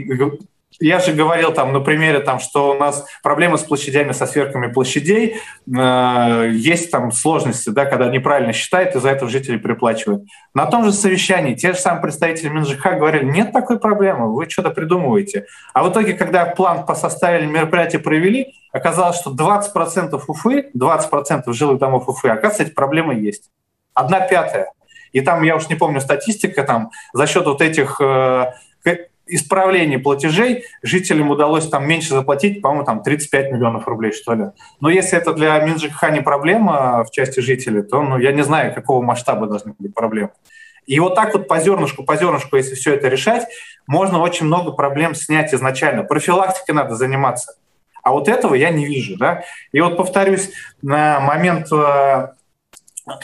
я 0.80 0.98
же 0.98 1.12
говорил 1.12 1.52
там 1.52 1.72
на 1.72 1.80
примере, 1.80 2.20
там, 2.20 2.38
что 2.40 2.72
у 2.72 2.74
нас 2.74 3.04
проблемы 3.22 3.58
с 3.58 3.62
площадями, 3.62 4.12
со 4.12 4.26
сверками 4.26 4.72
площадей, 4.72 5.36
э, 5.66 6.50
есть 6.52 6.90
там 6.90 7.12
сложности, 7.12 7.70
да, 7.70 7.84
когда 7.84 8.08
неправильно 8.08 8.52
считают, 8.52 8.94
из-за 8.94 9.10
этого 9.10 9.30
жители 9.30 9.58
переплачивают. 9.58 10.24
На 10.54 10.66
том 10.66 10.84
же 10.84 10.92
совещании 10.92 11.54
те 11.54 11.72
же 11.72 11.78
самые 11.78 12.02
представители 12.02 12.48
МинЖХ 12.48 12.82
говорили, 12.98 13.24
нет 13.24 13.52
такой 13.52 13.78
проблемы, 13.78 14.34
вы 14.34 14.48
что-то 14.48 14.70
придумываете. 14.70 15.46
А 15.74 15.82
в 15.82 15.90
итоге, 15.90 16.14
когда 16.14 16.44
план 16.46 16.86
по 16.86 16.94
составили, 16.94 17.46
мероприятие 17.46 18.00
провели, 18.00 18.54
оказалось, 18.72 19.18
что 19.18 19.30
20% 19.34 20.20
Уфы, 20.26 20.70
20% 20.76 21.52
жилых 21.52 21.78
домов 21.78 22.08
Уфы, 22.08 22.28
оказывается, 22.28 22.64
эти 22.64 22.72
проблемы 22.72 23.14
есть. 23.14 23.50
Одна 23.94 24.20
пятая. 24.20 24.72
И 25.12 25.20
там, 25.20 25.42
я 25.42 25.56
уж 25.56 25.68
не 25.68 25.74
помню, 25.74 26.00
статистика, 26.00 26.62
там, 26.62 26.90
за 27.12 27.26
счет 27.26 27.44
вот 27.44 27.60
этих 27.60 28.00
э, 28.00 28.52
исправлении 29.34 29.96
платежей 29.96 30.64
жителям 30.82 31.30
удалось 31.30 31.68
там 31.68 31.86
меньше 31.86 32.10
заплатить, 32.10 32.60
по-моему, 32.62 32.84
там 32.84 33.02
35 33.02 33.52
миллионов 33.52 33.86
рублей, 33.86 34.12
что 34.12 34.34
ли. 34.34 34.44
Но 34.80 34.90
если 34.90 35.18
это 35.18 35.32
для 35.32 35.58
МинЖКХ 35.60 36.10
не 36.10 36.20
проблема 36.20 37.04
в 37.04 37.10
части 37.10 37.40
жителей, 37.40 37.82
то 37.82 38.02
ну, 38.02 38.18
я 38.18 38.32
не 38.32 38.42
знаю, 38.42 38.74
какого 38.74 39.02
масштаба 39.02 39.46
должны 39.46 39.74
быть 39.78 39.94
проблемы. 39.94 40.30
И 40.86 40.98
вот 40.98 41.14
так 41.14 41.32
вот 41.34 41.46
по 41.48 41.58
зернышку, 41.60 42.04
по 42.04 42.16
зернышку, 42.16 42.56
если 42.56 42.74
все 42.74 42.94
это 42.94 43.08
решать, 43.08 43.46
можно 43.86 44.20
очень 44.20 44.46
много 44.46 44.72
проблем 44.72 45.14
снять 45.14 45.54
изначально. 45.54 46.02
Профилактикой 46.02 46.74
надо 46.74 46.96
заниматься. 46.96 47.54
А 48.02 48.10
вот 48.10 48.28
этого 48.28 48.54
я 48.54 48.70
не 48.70 48.84
вижу. 48.84 49.16
Да? 49.16 49.44
И 49.70 49.80
вот 49.80 49.96
повторюсь, 49.96 50.50
на 50.82 51.20
момент 51.20 51.68
э, 51.72 52.28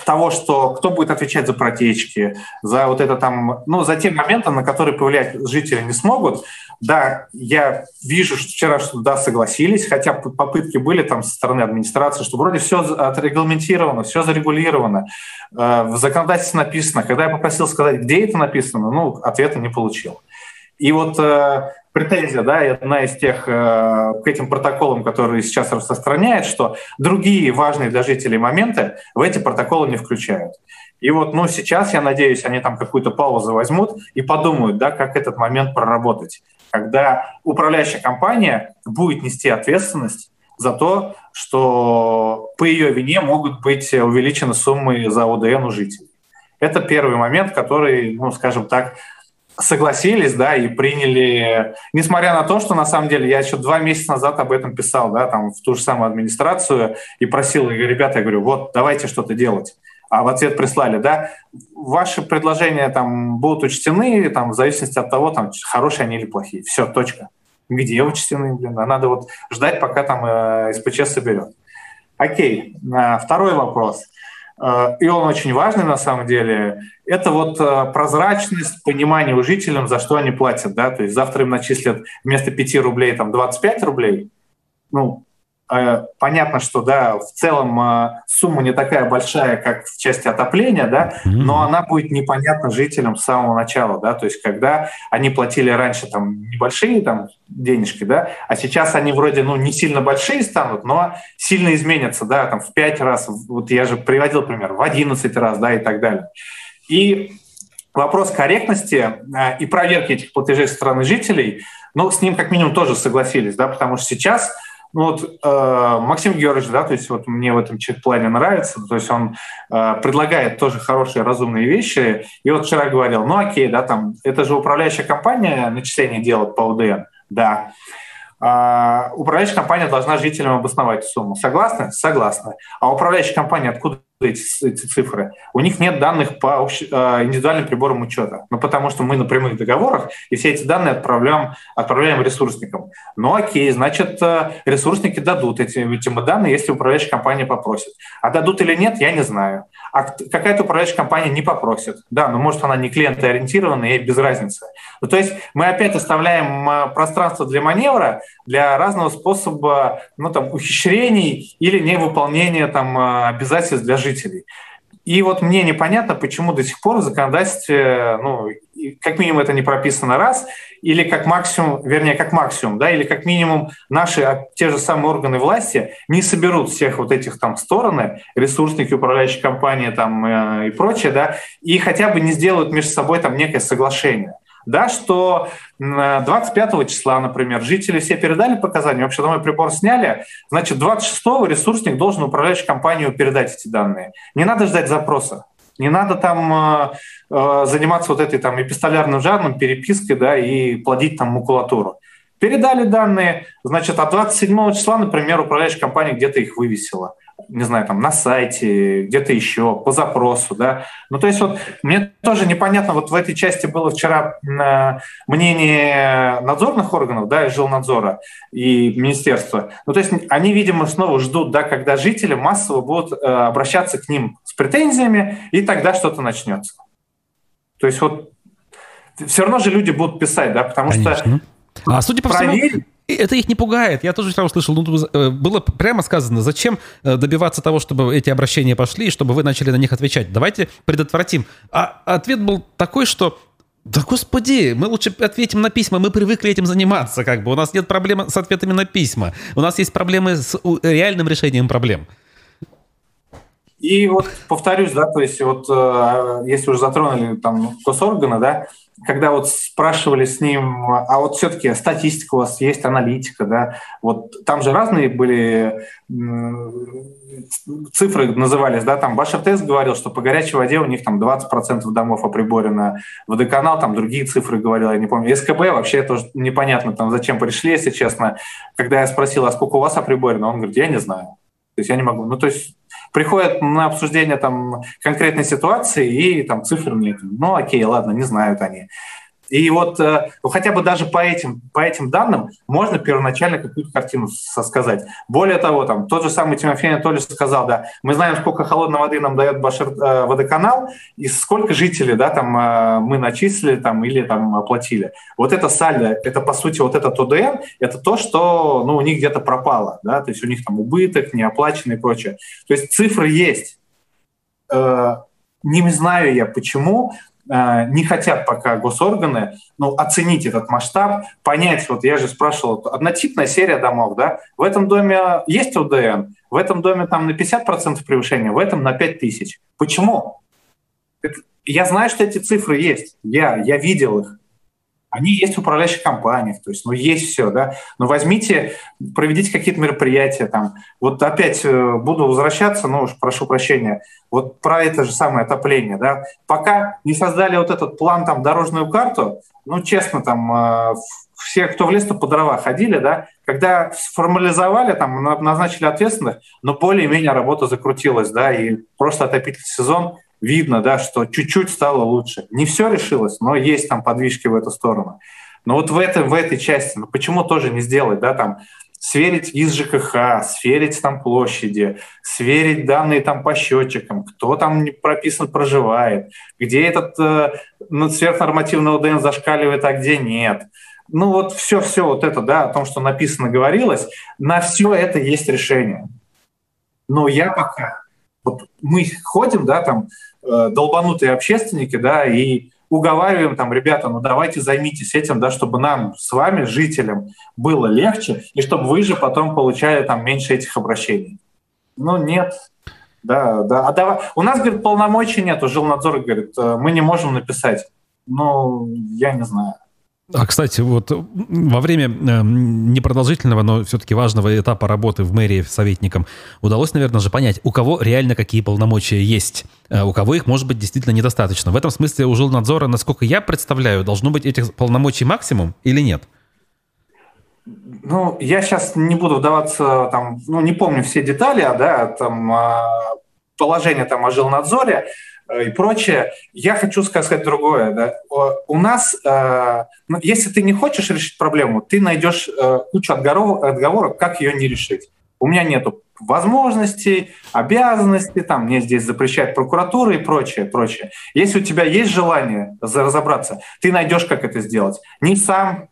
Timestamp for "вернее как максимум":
171.82-172.78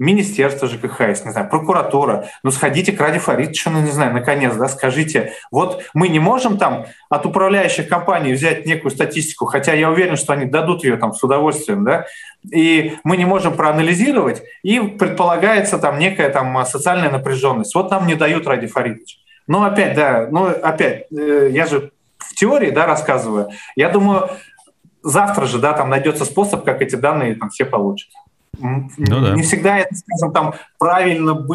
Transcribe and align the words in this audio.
Министерство 0.00 0.66
ЖКХ, 0.66 1.00
если, 1.00 1.26
не 1.26 1.32
знаю, 1.32 1.50
прокуратура, 1.50 2.24
ну 2.42 2.50
сходите 2.50 2.92
к 2.92 3.00
Ради 3.02 3.18
Фаридовичу, 3.18 3.68
ну 3.68 3.82
не 3.82 3.90
знаю, 3.90 4.14
наконец, 4.14 4.54
да, 4.54 4.66
скажите, 4.66 5.34
вот 5.50 5.84
мы 5.92 6.08
не 6.08 6.18
можем 6.18 6.56
там 6.56 6.86
от 7.10 7.26
управляющих 7.26 7.86
компаний 7.86 8.32
взять 8.32 8.64
некую 8.64 8.92
статистику, 8.92 9.44
хотя 9.44 9.74
я 9.74 9.90
уверен, 9.90 10.16
что 10.16 10.32
они 10.32 10.46
дадут 10.46 10.84
ее 10.84 10.96
там 10.96 11.12
с 11.12 11.22
удовольствием, 11.22 11.84
да, 11.84 12.06
и 12.50 12.96
мы 13.04 13.18
не 13.18 13.26
можем 13.26 13.52
проанализировать, 13.52 14.42
и 14.62 14.80
предполагается 14.80 15.78
там 15.78 15.98
некая 15.98 16.30
там 16.30 16.64
социальная 16.64 17.10
напряженность. 17.10 17.74
Вот 17.74 17.90
нам 17.90 18.06
не 18.06 18.14
дают 18.14 18.46
Ради 18.46 18.68
Фаридович. 18.68 19.18
Ну 19.46 19.62
опять, 19.64 19.94
да, 19.94 20.28
ну 20.30 20.46
опять, 20.46 21.08
э, 21.12 21.50
я 21.52 21.66
же 21.66 21.92
в 22.16 22.34
теории, 22.36 22.70
да, 22.70 22.86
рассказываю, 22.86 23.50
я 23.76 23.90
думаю, 23.90 24.30
завтра 25.02 25.44
же, 25.44 25.58
да, 25.58 25.74
там 25.74 25.90
найдется 25.90 26.24
способ, 26.24 26.64
как 26.64 26.80
эти 26.80 26.96
данные 26.96 27.34
там 27.34 27.50
все 27.50 27.66
получат. 27.66 28.08
Ну, 28.58 28.88
да. 28.98 29.34
Не 29.34 29.42
всегда 29.42 29.78
это, 29.78 29.94
скажем, 29.94 30.32
там 30.32 30.54
правильно, 30.78 31.46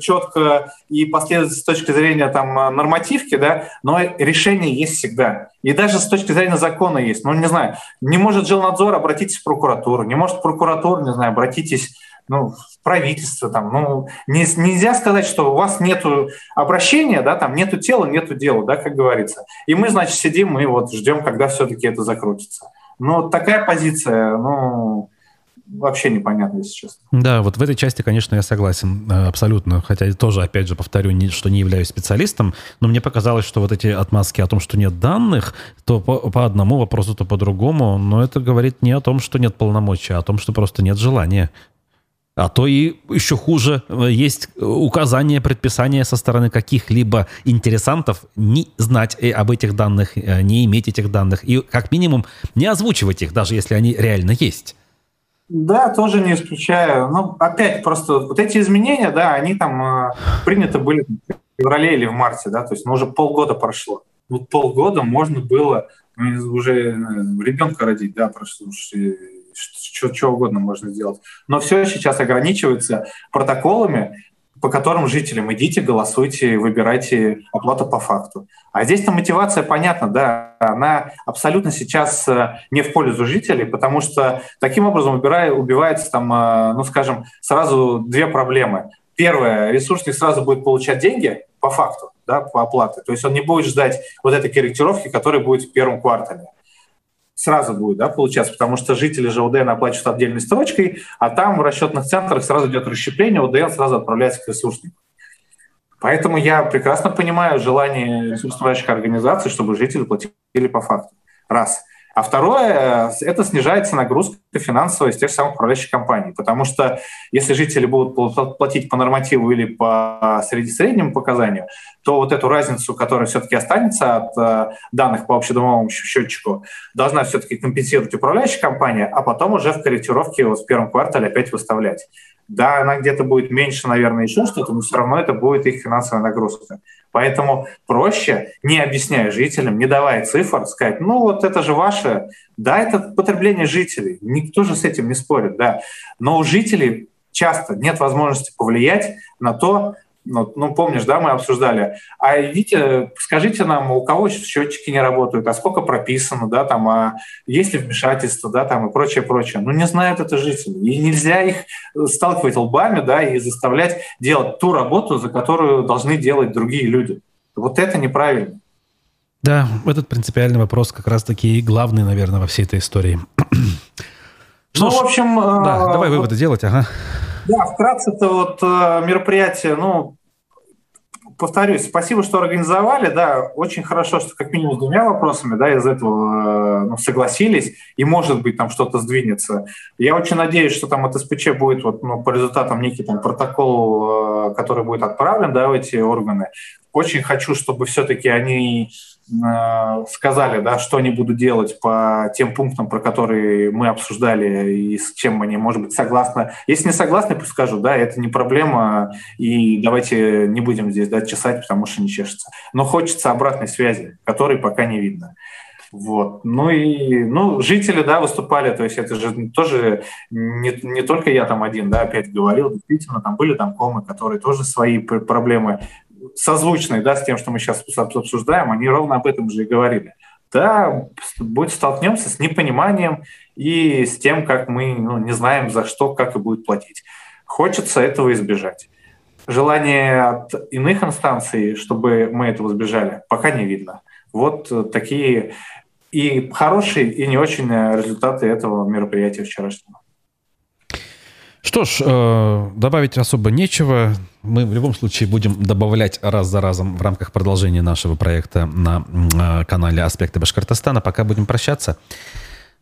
четко 0.00 0.72
и 0.88 1.04
последовательно 1.06 1.60
с 1.60 1.64
точки 1.64 1.92
зрения 1.92 2.28
там 2.28 2.54
нормативки, 2.76 3.36
да, 3.36 3.64
но 3.82 3.98
решение 4.18 4.74
есть 4.74 4.96
всегда. 4.96 5.48
И 5.62 5.72
даже 5.72 5.98
с 5.98 6.08
точки 6.08 6.32
зрения 6.32 6.56
закона 6.56 6.98
есть. 6.98 7.24
Ну, 7.24 7.32
не 7.32 7.46
знаю, 7.46 7.76
не 8.00 8.18
может 8.18 8.46
жилнадзор, 8.46 8.94
обратитесь 8.94 9.38
в 9.38 9.44
прокуратуру, 9.44 10.02
не 10.02 10.14
может 10.14 10.42
прокуратура, 10.42 11.02
не 11.02 11.12
знаю, 11.12 11.32
обратитесь 11.32 11.96
ну, 12.28 12.50
в 12.50 12.82
правительство. 12.82 13.50
Там, 13.50 13.72
ну, 13.72 14.08
не, 14.26 14.44
нельзя 14.56 14.94
сказать, 14.94 15.26
что 15.26 15.52
у 15.52 15.56
вас 15.56 15.80
нет 15.80 16.04
обращения, 16.54 17.22
да, 17.22 17.36
там 17.36 17.54
нету 17.54 17.78
тела, 17.78 18.06
нету 18.06 18.34
дела, 18.34 18.64
да, 18.64 18.76
как 18.76 18.94
говорится. 18.94 19.44
И 19.66 19.74
мы, 19.74 19.88
значит, 19.88 20.14
сидим 20.14 20.58
и 20.58 20.66
вот 20.66 20.92
ждем, 20.92 21.22
когда 21.24 21.48
все-таки 21.48 21.86
это 21.86 22.02
закрутится. 22.02 22.70
Ну, 22.98 23.30
такая 23.30 23.64
позиция, 23.64 24.36
ну, 24.36 25.10
вообще 25.70 26.10
непонятно, 26.10 26.58
если 26.58 26.72
честно. 26.72 27.06
Да, 27.12 27.42
вот 27.42 27.56
в 27.56 27.62
этой 27.62 27.74
части, 27.74 28.02
конечно, 28.02 28.34
я 28.34 28.42
согласен 28.42 29.10
э, 29.10 29.26
абсолютно. 29.26 29.80
Хотя 29.80 30.10
тоже, 30.12 30.42
опять 30.42 30.68
же, 30.68 30.74
повторю, 30.74 31.10
не, 31.10 31.28
что 31.28 31.48
не 31.48 31.60
являюсь 31.60 31.88
специалистом, 31.88 32.54
но 32.80 32.88
мне 32.88 33.00
показалось, 33.00 33.44
что 33.44 33.60
вот 33.60 33.72
эти 33.72 33.88
отмазки 33.88 34.40
о 34.40 34.46
том, 34.46 34.60
что 34.60 34.76
нет 34.76 34.98
данных, 34.98 35.54
то 35.84 36.00
по, 36.00 36.30
по 36.30 36.44
одному 36.44 36.78
вопросу, 36.78 37.14
то 37.14 37.24
по 37.24 37.36
другому, 37.36 37.98
но 37.98 38.22
это 38.22 38.40
говорит 38.40 38.82
не 38.82 38.92
о 38.92 39.00
том, 39.00 39.20
что 39.20 39.38
нет 39.38 39.54
полномочий, 39.56 40.12
а 40.12 40.18
о 40.18 40.22
том, 40.22 40.38
что 40.38 40.52
просто 40.52 40.82
нет 40.82 40.98
желания. 40.98 41.50
А 42.36 42.48
то 42.48 42.66
и 42.66 42.96
еще 43.08 43.36
хуже, 43.36 43.82
э, 43.88 44.08
есть 44.10 44.48
указания, 44.56 45.40
предписания 45.40 46.04
со 46.04 46.16
стороны 46.16 46.50
каких-либо 46.50 47.26
интересантов 47.44 48.24
не 48.34 48.68
знать 48.76 49.16
э, 49.20 49.30
об 49.30 49.50
этих 49.50 49.76
данных, 49.76 50.16
не 50.16 50.64
иметь 50.64 50.88
этих 50.88 51.10
данных 51.10 51.44
и 51.44 51.60
как 51.60 51.92
минимум 51.92 52.24
не 52.54 52.66
озвучивать 52.66 53.22
их, 53.22 53.32
даже 53.32 53.54
если 53.54 53.74
они 53.74 53.94
реально 53.94 54.32
есть. 54.38 54.74
Да, 55.50 55.92
тоже 55.92 56.20
не 56.20 56.34
исключаю. 56.34 57.08
Ну, 57.08 57.34
опять 57.40 57.82
просто 57.82 58.20
вот 58.20 58.38
эти 58.38 58.58
изменения, 58.58 59.10
да, 59.10 59.34
они 59.34 59.56
там 59.56 59.82
э, 59.82 60.12
приняты 60.44 60.78
были 60.78 61.02
в 61.02 61.34
феврале 61.58 61.94
или 61.94 62.06
в 62.06 62.12
марте, 62.12 62.50
да, 62.50 62.64
то 62.64 62.74
есть 62.74 62.86
ну, 62.86 62.92
уже 62.92 63.06
полгода 63.06 63.54
прошло. 63.54 64.04
Вот 64.28 64.48
полгода 64.48 65.02
можно 65.02 65.40
было 65.40 65.88
ну, 66.14 66.52
уже 66.52 66.92
э, 66.92 66.94
ребенка 66.94 67.84
родить, 67.84 68.14
да, 68.14 68.28
прошло, 68.28 68.68
что, 68.70 70.14
что 70.14 70.32
угодно 70.32 70.60
можно 70.60 70.90
сделать. 70.90 71.20
Но 71.48 71.58
все 71.58 71.84
сейчас 71.84 72.20
ограничивается 72.20 73.06
протоколами, 73.32 74.22
по 74.60 74.68
которым 74.68 75.06
жителям 75.06 75.52
идите, 75.52 75.80
голосуйте, 75.80 76.58
выбирайте 76.58 77.40
оплату 77.52 77.86
по 77.86 77.98
факту. 77.98 78.46
А 78.72 78.84
здесь-то 78.84 79.10
мотивация 79.10 79.62
понятна, 79.62 80.08
да, 80.08 80.56
она 80.60 81.12
абсолютно 81.26 81.70
сейчас 81.70 82.28
э, 82.28 82.58
не 82.70 82.82
в 82.82 82.92
пользу 82.92 83.26
жителей, 83.26 83.64
потому 83.64 84.00
что 84.00 84.42
таким 84.60 84.86
образом 84.86 85.14
убирая, 85.14 85.52
убивается 85.52 86.10
там, 86.10 86.32
э, 86.32 86.72
ну 86.74 86.84
скажем, 86.84 87.24
сразу 87.40 88.00
две 88.06 88.26
проблемы. 88.26 88.90
Первое, 89.16 89.70
ресурсник 89.70 90.14
сразу 90.14 90.42
будет 90.42 90.64
получать 90.64 90.98
деньги 90.98 91.42
по 91.58 91.70
факту, 91.70 92.10
да, 92.26 92.40
по 92.40 92.62
оплате. 92.62 93.02
То 93.02 93.12
есть 93.12 93.24
он 93.24 93.32
не 93.32 93.40
будет 93.40 93.66
ждать 93.66 94.00
вот 94.22 94.34
этой 94.34 94.50
корректировки, 94.50 95.08
которая 95.08 95.42
будет 95.42 95.62
в 95.62 95.72
первом 95.72 96.00
квартале 96.00 96.46
сразу 97.40 97.72
будет 97.72 97.96
да, 97.96 98.10
получаться, 98.10 98.52
потому 98.52 98.76
что 98.76 98.94
жители 98.94 99.28
же 99.28 99.40
УДН 99.40 99.70
оплачивают 99.70 100.14
отдельной 100.14 100.42
строчкой, 100.42 101.02
а 101.18 101.30
там 101.30 101.56
в 101.56 101.62
расчетных 101.62 102.04
центрах 102.04 102.44
сразу 102.44 102.68
идет 102.68 102.86
расщепление, 102.86 103.40
УДН 103.40 103.70
сразу 103.70 103.96
отправляется 103.96 104.44
к 104.44 104.48
ресурснику. 104.48 104.96
Поэтому 106.02 106.36
я 106.36 106.62
прекрасно 106.62 107.08
понимаю 107.08 107.58
желание 107.58 108.32
ресурсоснабжающих 108.32 108.90
организаций, 108.90 109.50
чтобы 109.50 109.74
жители 109.74 110.04
платили 110.04 110.68
по 110.70 110.82
факту. 110.82 111.16
Раз. 111.48 111.82
А 112.14 112.22
второе, 112.22 113.12
это 113.20 113.44
снижается 113.44 113.94
нагрузка 113.94 114.38
финансовая 114.58 115.12
из 115.12 115.16
тех 115.16 115.30
самых 115.30 115.54
управляющих 115.54 115.90
компаний. 115.90 116.32
Потому 116.36 116.64
что 116.64 117.00
если 117.30 117.52
жители 117.52 117.86
будут 117.86 118.58
платить 118.58 118.88
по 118.88 118.96
нормативу 118.96 119.50
или 119.50 119.64
по 119.64 120.42
среднему 120.44 121.12
показанию, 121.12 121.66
то 122.02 122.16
вот 122.16 122.32
эту 122.32 122.48
разницу, 122.48 122.94
которая 122.94 123.26
все-таки 123.26 123.54
останется 123.54 124.16
от 124.16 124.38
э, 124.38 124.70
данных 124.90 125.26
по 125.26 125.36
общедомовому 125.36 125.90
счетчику, 125.90 126.64
должна 126.94 127.24
все-таки 127.24 127.56
компенсировать 127.56 128.14
управляющая 128.14 128.60
компания, 128.60 129.06
а 129.06 129.22
потом 129.22 129.52
уже 129.52 129.72
в 129.72 129.82
корректировке 129.82 130.44
вот 130.44 130.60
в 130.60 130.66
первом 130.66 130.90
квартале 130.90 131.26
опять 131.28 131.52
выставлять. 131.52 132.08
Да, 132.48 132.80
она 132.80 132.98
где-то 132.98 133.22
будет 133.22 133.50
меньше, 133.50 133.86
наверное, 133.86 134.24
еще 134.24 134.46
что-то, 134.46 134.72
но 134.72 134.80
все 134.80 134.96
равно 134.96 135.20
это 135.20 135.32
будет 135.32 135.66
их 135.66 135.82
финансовая 135.82 136.22
нагрузка. 136.22 136.80
Поэтому 137.12 137.66
проще, 137.86 138.52
не 138.62 138.80
объясняя 138.80 139.30
жителям, 139.30 139.78
не 139.78 139.86
давая 139.86 140.24
цифр, 140.24 140.66
сказать, 140.66 141.00
ну 141.00 141.20
вот 141.20 141.44
это 141.44 141.62
же 141.62 141.74
ваше, 141.74 142.28
да, 142.56 142.78
это 142.78 142.98
потребление 142.98 143.66
жителей, 143.66 144.18
никто 144.20 144.62
же 144.62 144.76
с 144.76 144.84
этим 144.84 145.08
не 145.08 145.14
спорит, 145.14 145.56
да. 145.56 145.80
Но 146.18 146.38
у 146.38 146.44
жителей 146.44 147.08
часто 147.32 147.74
нет 147.74 148.00
возможности 148.00 148.52
повлиять 148.56 149.16
на 149.38 149.54
то, 149.54 149.96
ну, 150.24 150.52
ну, 150.54 150.74
помнишь, 150.74 151.04
да, 151.04 151.20
мы 151.20 151.30
обсуждали. 151.30 151.96
А 152.18 152.40
идите, 152.40 153.10
скажите 153.18 153.64
нам, 153.64 153.90
у 153.90 154.04
кого 154.04 154.28
счетчики 154.28 154.90
не 154.90 155.00
работают, 155.00 155.46
а 155.46 155.54
сколько 155.54 155.80
прописано, 155.80 156.48
да, 156.48 156.64
там, 156.64 156.88
а 156.88 157.14
есть 157.46 157.72
ли 157.72 157.78
вмешательство, 157.78 158.50
да, 158.50 158.64
там 158.64 158.88
и 158.88 158.92
прочее, 158.92 159.22
прочее. 159.22 159.62
Ну, 159.62 159.70
не 159.70 159.86
знают 159.86 160.20
это 160.20 160.36
жители. 160.36 160.74
И 160.74 160.98
нельзя 160.98 161.42
их 161.42 161.56
сталкивать 162.06 162.56
лбами, 162.56 163.00
да, 163.00 163.22
и 163.22 163.38
заставлять 163.38 164.02
делать 164.20 164.58
ту 164.58 164.72
работу, 164.72 165.18
за 165.18 165.28
которую 165.28 165.84
должны 165.84 166.16
делать 166.16 166.52
другие 166.52 166.86
люди. 166.86 167.20
Вот 167.56 167.78
это 167.78 167.98
неправильно. 167.98 168.60
Да, 169.42 169.68
этот 169.86 170.06
принципиальный 170.06 170.58
вопрос 170.58 170.92
как 170.92 171.06
раз-таки 171.06 171.62
главный, 171.62 172.04
наверное, 172.04 172.40
во 172.40 172.46
всей 172.46 172.66
этой 172.66 172.78
истории. 172.78 173.18
Ну, 174.78 174.90
ж, 174.90 174.94
в 174.94 175.02
общем... 175.02 175.40
Да, 175.64 175.88
э, 175.88 175.92
давай 175.92 176.10
выводы 176.10 176.36
делать, 176.36 176.62
ага. 176.62 176.86
Да, 177.46 177.66
вкратце 177.66 178.12
это 178.12 178.28
вот 178.28 178.62
э, 178.62 178.66
мероприятие, 179.06 179.76
ну, 179.76 180.16
повторюсь, 181.38 181.86
спасибо, 181.86 182.22
что 182.22 182.40
организовали, 182.40 183.12
да, 183.12 183.50
очень 183.54 183.82
хорошо, 183.82 184.20
что 184.20 184.34
как 184.36 184.52
минимум 184.52 184.76
с 184.76 184.78
двумя 184.78 185.04
вопросами, 185.04 185.56
да, 185.56 185.74
из 185.74 185.86
этого 185.86 186.80
ну, 186.80 186.96
согласились, 186.98 187.76
и 187.96 188.04
может 188.04 188.42
быть 188.42 188.56
там 188.56 188.68
что-то 188.68 188.98
сдвинется. 188.98 189.64
Я 189.96 190.14
очень 190.14 190.36
надеюсь, 190.36 190.72
что 190.72 190.86
там 190.86 191.06
от 191.06 191.14
СПЧ 191.14 191.52
будет 191.58 191.82
вот, 191.82 192.02
ну, 192.02 192.22
по 192.22 192.30
результатам 192.30 192.82
некий 192.82 193.02
там 193.02 193.20
протокол, 193.20 194.54
который 194.54 194.84
будет 194.84 195.02
отправлен, 195.02 195.52
да, 195.52 195.68
в 195.68 195.72
эти 195.72 195.96
органы. 195.96 196.48
Очень 196.92 197.22
хочу, 197.22 197.54
чтобы 197.54 197.86
все-таки 197.86 198.28
они 198.28 198.90
Э, 199.19 199.19
сказали, 200.08 200.60
да, 200.60 200.78
что 200.78 200.96
они 200.96 201.10
будут 201.10 201.36
делать 201.36 201.78
по 201.80 202.32
тем 202.36 202.54
пунктам, 202.54 202.88
про 202.88 203.00
которые 203.00 203.70
мы 203.70 203.88
обсуждали, 203.88 204.72
и 204.72 204.98
с 204.98 205.14
чем 205.14 205.42
они, 205.42 205.56
может 205.56 205.82
быть, 205.82 205.92
согласны. 205.92 206.52
Если 206.66 206.88
не 206.88 206.92
согласны, 206.92 207.36
пусть 207.36 207.50
скажут, 207.50 207.82
да, 207.82 207.96
это 207.96 208.20
не 208.20 208.28
проблема, 208.28 209.12
и 209.38 209.80
давайте 209.82 210.46
не 210.48 210.60
будем 210.60 210.90
здесь 210.90 211.08
да, 211.08 211.24
чесать, 211.24 211.62
потому 211.62 211.86
что 211.86 212.02
не 212.02 212.08
чешется. 212.08 212.50
Но 212.72 212.84
хочется 212.84 213.30
обратной 213.30 213.68
связи, 213.68 214.18
которой 214.24 214.58
пока 214.58 214.86
не 214.86 215.00
видно. 215.00 215.34
Вот. 215.92 216.44
Ну 216.44 216.70
и 216.70 217.24
ну, 217.24 217.60
жители, 217.60 218.02
да, 218.02 218.20
выступали, 218.20 218.74
то 218.76 218.84
есть 218.84 218.96
это 218.96 219.16
же 219.16 219.50
тоже 219.50 220.04
не, 220.30 220.78
не 220.82 221.02
только 221.02 221.30
я 221.30 221.44
там 221.46 221.64
один, 221.64 221.90
да, 221.90 222.02
опять 222.02 222.32
говорил, 222.32 222.70
действительно, 222.70 223.20
там 223.20 223.34
были 223.36 223.54
там 223.54 223.74
комы, 223.74 224.02
которые 224.02 224.40
тоже 224.40 224.62
свои 224.62 224.98
проблемы 224.98 225.80
созвучные 226.34 227.02
да, 227.02 227.16
с 227.16 227.24
тем, 227.24 227.38
что 227.38 227.50
мы 227.50 227.58
сейчас 227.58 227.84
обсуждаем, 227.96 228.70
они 228.70 228.88
ровно 228.88 229.16
об 229.16 229.26
этом 229.26 229.50
же 229.50 229.64
и 229.64 229.68
говорили. 229.68 230.14
Да, 230.52 231.06
будет 231.38 231.72
столкнемся 231.72 232.28
с 232.28 232.40
непониманием 232.40 233.22
и 233.54 234.04
с 234.04 234.18
тем, 234.18 234.44
как 234.44 234.68
мы 234.68 234.94
ну, 234.94 235.18
не 235.18 235.32
знаем, 235.32 235.70
за 235.70 235.84
что, 235.84 236.14
как 236.14 236.34
и 236.34 236.40
будет 236.40 236.66
платить. 236.66 237.04
Хочется 237.44 238.00
этого 238.00 238.32
избежать. 238.32 238.88
Желание 239.46 240.22
от 240.22 240.52
иных 240.72 241.02
инстанций, 241.02 241.76
чтобы 241.76 242.30
мы 242.32 242.46
этого 242.46 242.68
избежали, 242.68 243.22
пока 243.28 243.50
не 243.50 243.64
видно. 243.64 244.02
Вот 244.32 244.92
такие 244.92 245.54
и 246.10 246.50
хорошие, 246.52 247.12
и 247.12 247.26
не 247.26 247.38
очень 247.38 247.68
результаты 247.68 248.46
этого 248.46 248.88
мероприятия 248.88 249.44
вчерашнего. 249.44 250.00
Что 251.62 251.84
ж, 251.84 252.00
э, 252.00 252.70
добавить 252.76 253.18
особо 253.18 253.50
нечего. 253.50 254.14
Мы 254.42 254.64
в 254.64 254.72
любом 254.72 254.94
случае 254.94 255.28
будем 255.28 255.62
добавлять 255.62 256.18
раз 256.22 256.46
за 256.46 256.60
разом 256.60 256.96
в 256.96 257.02
рамках 257.02 257.32
продолжения 257.32 257.82
нашего 257.82 258.14
проекта 258.14 258.64
на 258.66 259.04
э, 259.12 259.64
канале 259.66 260.02
«Аспекты 260.02 260.40
Башкортостана». 260.40 261.00
Пока 261.00 261.24
будем 261.24 261.44
прощаться. 261.44 261.98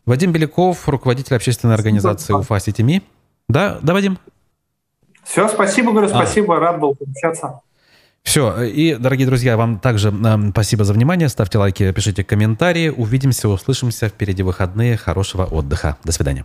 Вадим 0.07 0.33
Беляков, 0.33 0.89
руководитель 0.89 1.35
общественной 1.35 1.75
организации 1.75 2.33
«Уфа 2.33 2.61
Ситими». 2.61 3.03
Да, 3.49 3.79
да, 3.83 3.95
Вадим? 3.95 4.19
Все, 5.25 5.49
спасибо, 5.49 5.91
говорю, 5.91 6.09
спасибо, 6.09 6.57
а. 6.57 6.61
рад 6.61 6.81
был 6.81 6.95
пообщаться. 6.95 7.61
Все, 8.23 8.63
и, 8.63 8.95
дорогие 8.95 9.27
друзья, 9.27 9.57
вам 9.57 9.81
также 9.81 10.11
э, 10.11 10.51
спасибо 10.51 10.85
за 10.85 10.93
внимание. 10.93 11.29
Ставьте 11.29 11.59
лайки, 11.59 11.91
пишите 11.93 12.23
комментарии. 12.25 12.91
Увидимся, 12.91 13.49
услышимся. 13.49 14.09
Впереди 14.09 14.43
выходные. 14.43 14.97
Хорошего 14.97 15.45
отдыха. 15.45 15.97
До 16.05 16.13
свидания. 16.13 16.45